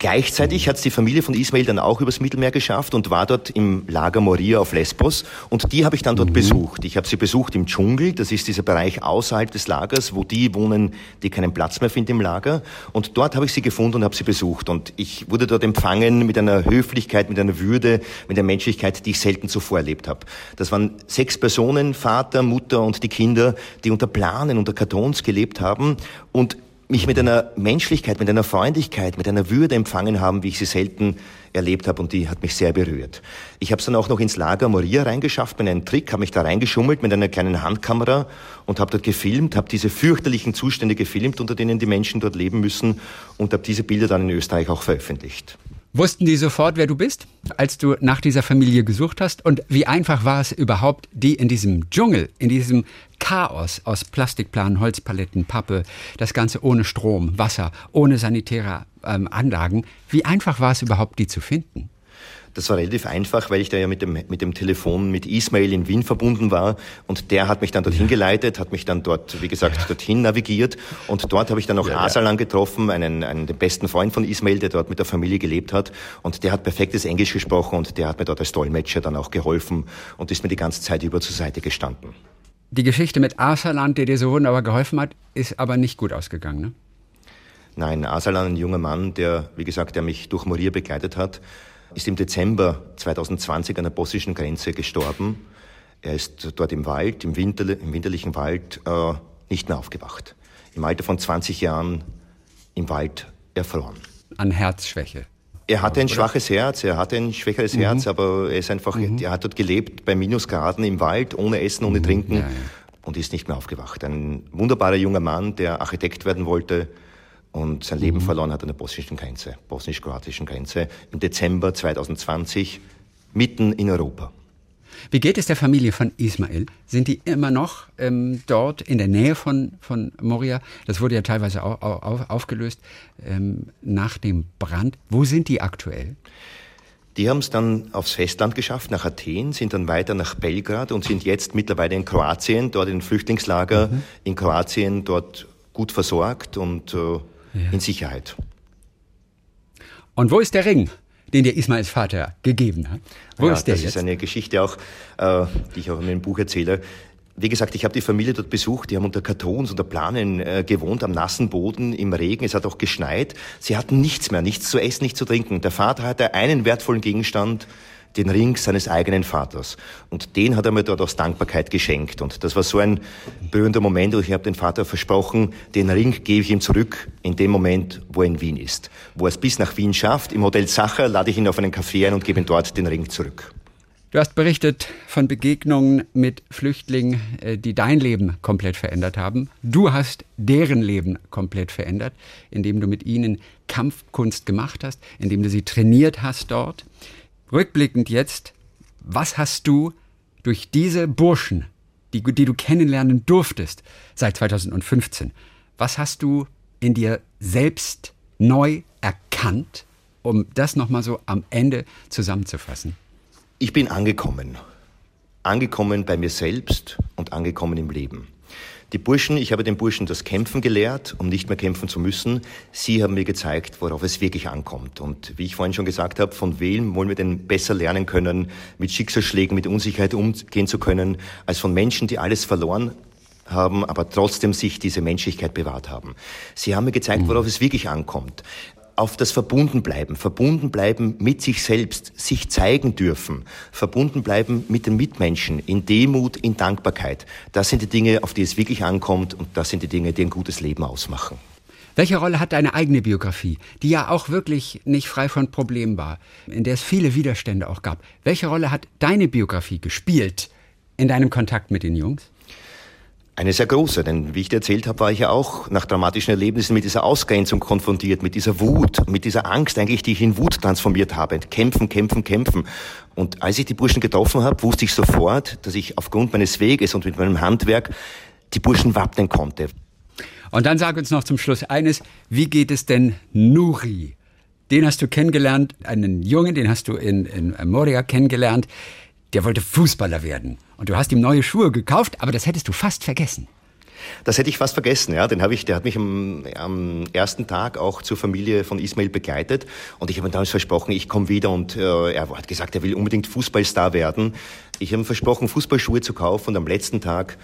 [0.05, 3.49] Gleichzeitig hat es die Familie von Ismail dann auch übers Mittelmeer geschafft und war dort
[3.49, 5.25] im Lager Moria auf Lesbos.
[5.49, 6.35] Und die habe ich dann dort mhm.
[6.35, 6.85] besucht.
[6.85, 8.13] Ich habe sie besucht im Dschungel.
[8.13, 12.11] Das ist dieser Bereich außerhalb des Lagers, wo die wohnen, die keinen Platz mehr finden
[12.11, 12.63] im Lager.
[12.93, 14.69] Und dort habe ich sie gefunden und habe sie besucht.
[14.69, 19.13] Und ich wurde dort empfangen mit einer Höflichkeit, mit einer Würde, mit einer Menschlichkeit, die
[19.13, 20.21] ich selten zuvor erlebt habe.
[20.57, 25.63] Das waren sechs Personen, Vater, Mutter und die Kinder, die unter Planen, unter Kartons gelebt
[25.63, 25.97] haben.
[26.31, 30.59] Und mich mit einer Menschlichkeit, mit einer Freundlichkeit, mit einer Würde empfangen haben, wie ich
[30.59, 31.17] sie selten
[31.53, 33.23] erlebt habe und die hat mich sehr berührt.
[33.59, 36.31] Ich habe es dann auch noch ins Lager Moria reingeschafft mit einem Trick, habe mich
[36.31, 38.27] da reingeschummelt mit einer kleinen Handkamera
[38.67, 42.61] und habe dort gefilmt, habe diese fürchterlichen Zustände gefilmt, unter denen die Menschen dort leben
[42.61, 43.01] müssen
[43.39, 45.57] und habe diese Bilder dann in Österreich auch veröffentlicht.
[45.97, 49.45] Wussten die sofort, wer du bist, als du nach dieser Familie gesucht hast?
[49.45, 52.85] Und wie einfach war es überhaupt, die in diesem Dschungel, in diesem
[53.21, 55.85] Chaos aus Plastikplanen, Holzpaletten, Pappe,
[56.17, 61.29] das Ganze ohne Strom, Wasser, ohne sanitäre ähm, Anlagen, wie einfach war es überhaupt, die
[61.29, 61.89] zu finden?
[62.55, 65.73] Das war relativ einfach, weil ich da ja mit dem, mit dem Telefon mit Ismail
[65.73, 66.77] in Wien verbunden war
[67.09, 69.85] und der hat mich dann dorthin geleitet, hat mich dann dort, wie gesagt, ja.
[69.89, 70.77] dorthin navigiert
[71.09, 74.25] und dort habe ich dann auch ja, Asalan getroffen, einen, einen den besten Freund von
[74.25, 75.91] Ismail, der dort mit der Familie gelebt hat
[76.23, 79.33] und der hat perfektes Englisch gesprochen und der hat mir dort als Dolmetscher dann auch
[79.33, 79.87] geholfen
[80.17, 82.11] und ist mir die ganze Zeit über zur Seite gestanden.
[82.71, 86.61] Die Geschichte mit Asalan, der dir so wunderbar geholfen hat, ist aber nicht gut ausgegangen,
[86.61, 86.73] ne?
[87.77, 91.41] Nein, Asalan, ein junger Mann, der, wie gesagt, der mich durch Moria begleitet hat,
[91.95, 95.47] ist im Dezember 2020 an der bosnischen Grenze gestorben.
[96.03, 99.13] Er ist dort im Wald, im, Winter, im winterlichen Wald, äh,
[99.49, 100.35] nicht mehr aufgewacht.
[100.75, 102.05] Im Alter von 20 Jahren
[102.75, 103.97] im Wald erfroren.
[104.37, 105.27] An Herzschwäche.
[105.67, 107.81] Er hatte ein schwaches Herz, er hatte ein schwächeres mhm.
[107.81, 109.19] Herz, aber er ist einfach, mhm.
[109.19, 112.03] er hat dort gelebt bei Minusgraden im Wald, ohne Essen, ohne mhm.
[112.03, 112.47] Trinken ja, ja.
[113.03, 114.05] und ist nicht mehr aufgewacht.
[114.05, 116.89] Ein wunderbarer junger Mann, der Architekt werden wollte,
[117.55, 118.23] und sein Leben mhm.
[118.23, 122.81] verloren hat an der bosnischen Grenze, bosnisch-kroatischen Grenze, im Dezember 2020,
[123.33, 124.33] mitten in Europa.
[125.11, 126.67] Wie geht es der Familie von Ismail?
[126.87, 130.61] Sind die immer noch ähm, dort in der Nähe von, von Moria?
[130.87, 132.81] Das wurde ja teilweise au, au, aufgelöst
[133.25, 134.99] ähm, nach dem Brand.
[135.09, 136.17] Wo sind die aktuell?
[137.17, 141.05] Die haben es dann aufs Festland geschafft, nach Athen, sind dann weiter nach Belgrad und
[141.05, 144.03] sind jetzt mittlerweile in Kroatien, dort in Flüchtlingslager mhm.
[144.25, 147.19] in Kroatien, dort gut versorgt und äh,
[147.55, 147.71] ja.
[147.73, 148.37] in Sicherheit.
[150.15, 150.91] Und wo ist der Ring?
[151.33, 153.01] den dir Ismails Vater gegeben hat.
[153.37, 153.97] Wo ja, ist der das jetzt?
[153.97, 154.77] ist eine Geschichte auch,
[155.19, 156.81] äh, die ich auch in meinem Buch erzähle.
[157.37, 158.91] Wie gesagt, ich habe die Familie dort besucht.
[158.91, 162.45] Die haben unter Kartons, unter Planen äh, gewohnt, am nassen Boden, im Regen.
[162.45, 163.35] Es hat auch geschneit.
[163.59, 165.61] Sie hatten nichts mehr, nichts zu essen, nichts zu trinken.
[165.61, 167.67] Der Vater hatte einen wertvollen Gegenstand,
[168.17, 169.77] den Ring seines eigenen Vaters.
[170.11, 172.23] Und den hat er mir dort aus Dankbarkeit geschenkt.
[172.23, 173.01] Und das war so ein
[173.51, 174.15] berührender Moment.
[174.15, 178.01] Und ich habe dem Vater versprochen, den Ring gebe ich ihm zurück in dem Moment,
[178.09, 178.91] wo er in Wien ist.
[179.15, 181.73] Wo er es bis nach Wien schafft, im Hotel Sacher, lade ich ihn auf einen
[181.73, 183.53] Café ein und gebe ihm dort den Ring zurück.
[184.15, 189.51] Du hast berichtet von Begegnungen mit Flüchtlingen, äh, die dein Leben komplett verändert haben.
[189.65, 192.13] Du hast deren Leben komplett verändert,
[192.53, 196.85] indem du mit ihnen Kampfkunst gemacht hast, indem du sie trainiert hast dort.
[197.55, 198.53] Rückblickend jetzt,
[198.99, 199.93] was hast du
[200.43, 201.67] durch diese Burschen,
[202.13, 203.85] die, die du kennenlernen durftest
[204.17, 205.31] seit 2015,
[205.79, 206.49] was hast du
[206.81, 209.87] in dir selbst neu erkannt,
[210.23, 212.97] um das nochmal so am Ende zusammenzufassen?
[213.61, 214.59] Ich bin angekommen.
[215.45, 218.27] Angekommen bei mir selbst und angekommen im Leben.
[218.95, 222.43] Die Burschen, ich habe den Burschen das Kämpfen gelehrt, um nicht mehr kämpfen zu müssen.
[222.71, 225.01] Sie haben mir gezeigt, worauf es wirklich ankommt.
[225.01, 228.53] Und wie ich vorhin schon gesagt habe, von wem wollen wir denn besser lernen können,
[228.79, 232.93] mit Schicksalsschlägen, mit Unsicherheit umgehen zu können, als von Menschen, die alles verloren
[233.47, 236.15] haben, aber trotzdem sich diese Menschlichkeit bewahrt haben.
[236.55, 238.45] Sie haben mir gezeigt, worauf es wirklich ankommt
[238.97, 244.97] auf das Verbundenbleiben, verbunden bleiben mit sich selbst, sich zeigen dürfen, verbunden bleiben mit den
[244.97, 247.27] Mitmenschen, in Demut, in Dankbarkeit.
[247.53, 250.23] Das sind die Dinge, auf die es wirklich ankommt und das sind die Dinge, die
[250.23, 251.39] ein gutes Leben ausmachen.
[251.97, 256.19] Welche Rolle hat deine eigene Biografie, die ja auch wirklich nicht frei von Problemen war,
[256.47, 258.03] in der es viele Widerstände auch gab?
[258.25, 260.51] Welche Rolle hat deine Biografie gespielt
[260.97, 262.31] in deinem Kontakt mit den Jungs?
[263.37, 266.31] Eine sehr große, denn wie ich dir erzählt habe, war ich ja auch nach dramatischen
[266.31, 270.39] Erlebnissen mit dieser Ausgrenzung konfrontiert, mit dieser Wut, mit dieser Angst eigentlich, die ich in
[270.39, 271.41] Wut transformiert habe.
[271.41, 272.69] Kämpfen, kämpfen, kämpfen.
[273.17, 276.95] Und als ich die Burschen getroffen habe, wusste ich sofort, dass ich aufgrund meines Weges
[276.95, 277.91] und mit meinem Handwerk
[278.53, 279.67] die Burschen wappnen konnte.
[280.53, 284.15] Und dann sag uns noch zum Schluss eines, wie geht es denn Nuri?
[284.71, 288.69] Den hast du kennengelernt, einen Jungen, den hast du in, in Moria kennengelernt
[289.35, 290.59] der wollte Fußballer werden.
[290.77, 293.49] Und du hast ihm neue Schuhe gekauft, aber das hättest du fast vergessen.
[294.25, 295.27] Das hätte ich fast vergessen, ja.
[295.27, 299.09] Den habe ich, der hat mich am, am, ersten Tag auch zur Familie von Ismail
[299.09, 299.67] begleitet
[299.99, 302.83] und ich habe ihm damals versprochen, ich komme wieder und äh, er hat gesagt, er
[302.83, 304.35] will unbedingt Fußballstar werden.
[304.79, 307.39] Ich habe ihm versprochen, Fußballschuhe zu kaufen und am letzten Tag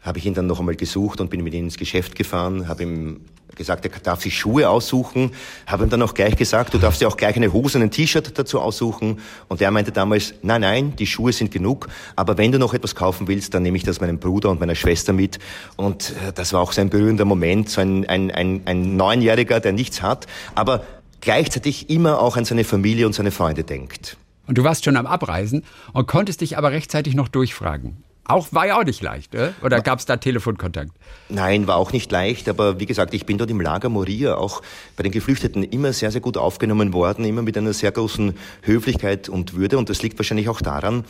[0.00, 2.82] habe ich ihn dann noch einmal gesucht und bin mit ihm ins Geschäft gefahren, habe
[2.82, 3.20] ihm
[3.54, 5.32] gesagt, er darf sich Schuhe aussuchen,
[5.66, 8.38] habe dann auch gleich gesagt, du darfst dir auch gleich eine Hose und ein T-Shirt
[8.38, 9.20] dazu aussuchen.
[9.48, 12.94] Und er meinte damals, nein, nein, die Schuhe sind genug, aber wenn du noch etwas
[12.94, 15.38] kaufen willst, dann nehme ich das meinem Bruder und meiner Schwester mit.
[15.76, 19.72] Und äh, das war auch so berührender Moment, so ein, ein, ein, ein Neunjähriger, der
[19.72, 20.84] nichts hat, aber
[21.20, 24.16] gleichzeitig immer auch an seine Familie und seine Freunde denkt.
[24.46, 28.04] Und du warst schon am Abreisen und konntest dich aber rechtzeitig noch durchfragen.
[28.26, 29.52] Auch war ja auch nicht leicht, äh?
[29.62, 30.92] oder gab es da Telefonkontakt?
[31.28, 34.62] Nein, war auch nicht leicht, aber wie gesagt, ich bin dort im Lager Moria auch
[34.96, 39.28] bei den Geflüchteten immer sehr, sehr gut aufgenommen worden, immer mit einer sehr großen Höflichkeit
[39.28, 41.04] und Würde und das liegt wahrscheinlich auch daran,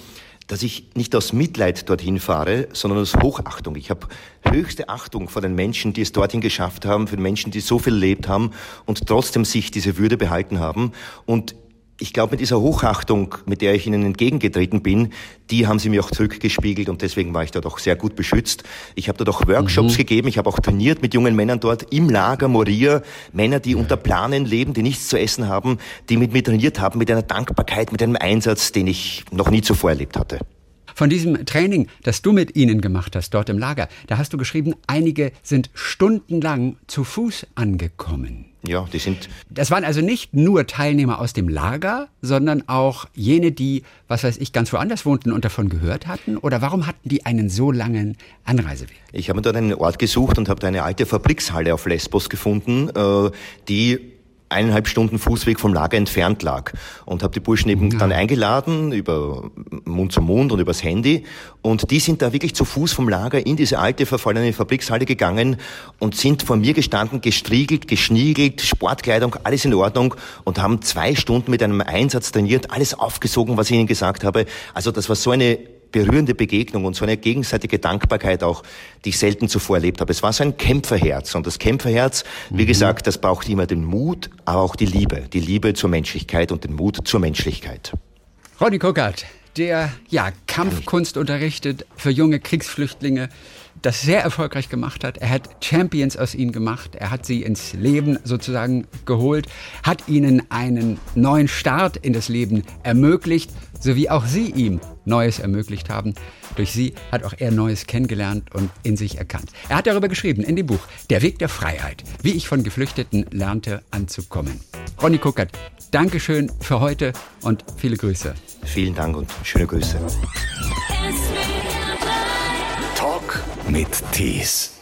[0.47, 3.77] dass ich nicht aus Mitleid dorthin fahre, sondern aus Hochachtung.
[3.77, 4.09] Ich habe
[4.43, 7.95] höchste Achtung vor den Menschen, die es dorthin geschafft haben, für Menschen, die so viel
[7.95, 8.51] erlebt haben
[8.85, 10.93] und trotzdem sich diese Würde behalten haben.
[11.25, 11.55] Und
[11.99, 15.13] ich glaube, mit dieser Hochachtung, mit der ich Ihnen entgegengetreten bin,
[15.51, 18.65] die haben Sie mir auch zurückgespiegelt und deswegen war ich dort auch sehr gut beschützt.
[18.95, 19.99] Ich habe dort auch Workshops mhm.
[19.99, 23.97] gegeben, ich habe auch trainiert mit jungen Männern dort im Lager Moria, Männer, die unter
[23.97, 25.79] Planen leben, die nichts zu essen haben,
[26.09, 29.63] die mit mir trainiert haben, mit einer Dankbarkeit, mit einem Einsatz, den ich noch nie
[29.63, 30.41] zuvor erlebt hatte.
[30.97, 34.37] Von diesem Training, das du mit ihnen gemacht hast, dort im Lager, da hast du
[34.37, 38.54] geschrieben, einige sind stundenlang zu Fuß angekommen.
[38.67, 39.29] Ja, die sind.
[39.51, 44.39] Das waren also nicht nur Teilnehmer aus dem Lager, sondern auch jene, die, was weiß
[44.39, 46.39] ich, ganz woanders wohnten und davon gehört hatten?
[46.39, 48.97] Oder warum hatten die einen so langen Anreiseweg?
[49.12, 53.31] Ich habe dort einen Ort gesucht und habe eine alte Fabrikshalle auf Lesbos gefunden, äh,
[53.69, 54.14] die
[54.55, 56.73] eineinhalb Stunden Fußweg vom Lager entfernt lag.
[57.05, 57.99] Und habe die Burschen eben ja.
[57.99, 59.51] dann eingeladen über
[59.85, 61.25] Mund zu Mund und übers Handy.
[61.61, 65.57] Und die sind da wirklich zu Fuß vom Lager in diese alte verfallene Fabrikshalle gegangen
[65.99, 71.51] und sind vor mir gestanden, gestriegelt, geschniegelt, Sportkleidung, alles in Ordnung und haben zwei Stunden
[71.51, 74.47] mit einem Einsatz trainiert, alles aufgesogen, was ich ihnen gesagt habe.
[74.73, 75.59] Also das war so eine
[75.95, 78.65] berührende Begegnung und so eine gegenseitige Dankbarkeit auch,
[79.05, 80.11] die ich selten zuvor erlebt habe.
[80.11, 82.67] Es war so ein Kämpferherz und das Kämpferherz, wie mhm.
[82.67, 86.65] gesagt, das braucht immer den Mut, aber auch die Liebe, die Liebe zur Menschlichkeit und
[86.65, 87.93] den Mut zur Menschlichkeit.
[88.61, 89.25] Ronny Kokert,
[89.57, 93.29] der ja Kampfkunst unterrichtet für junge Kriegsflüchtlinge,
[93.85, 95.18] das sehr erfolgreich gemacht hat.
[95.18, 96.95] Er hat Champions aus ihnen gemacht.
[96.95, 99.47] Er hat sie ins Leben sozusagen geholt,
[99.82, 105.39] hat ihnen einen neuen Start in das Leben ermöglicht, so wie auch sie ihm Neues
[105.39, 106.14] ermöglicht haben.
[106.57, 109.51] Durch sie hat auch er Neues kennengelernt und in sich erkannt.
[109.68, 110.80] Er hat darüber geschrieben in dem Buch
[111.11, 114.61] Der Weg der Freiheit, wie ich von Geflüchteten lernte anzukommen.
[115.03, 115.51] Ronny Kuckert,
[115.91, 117.12] Dankeschön für heute
[117.43, 118.35] und viele Grüße.
[118.64, 120.01] Vielen Dank und schöne Grüße.
[123.69, 124.74] Mit Tees.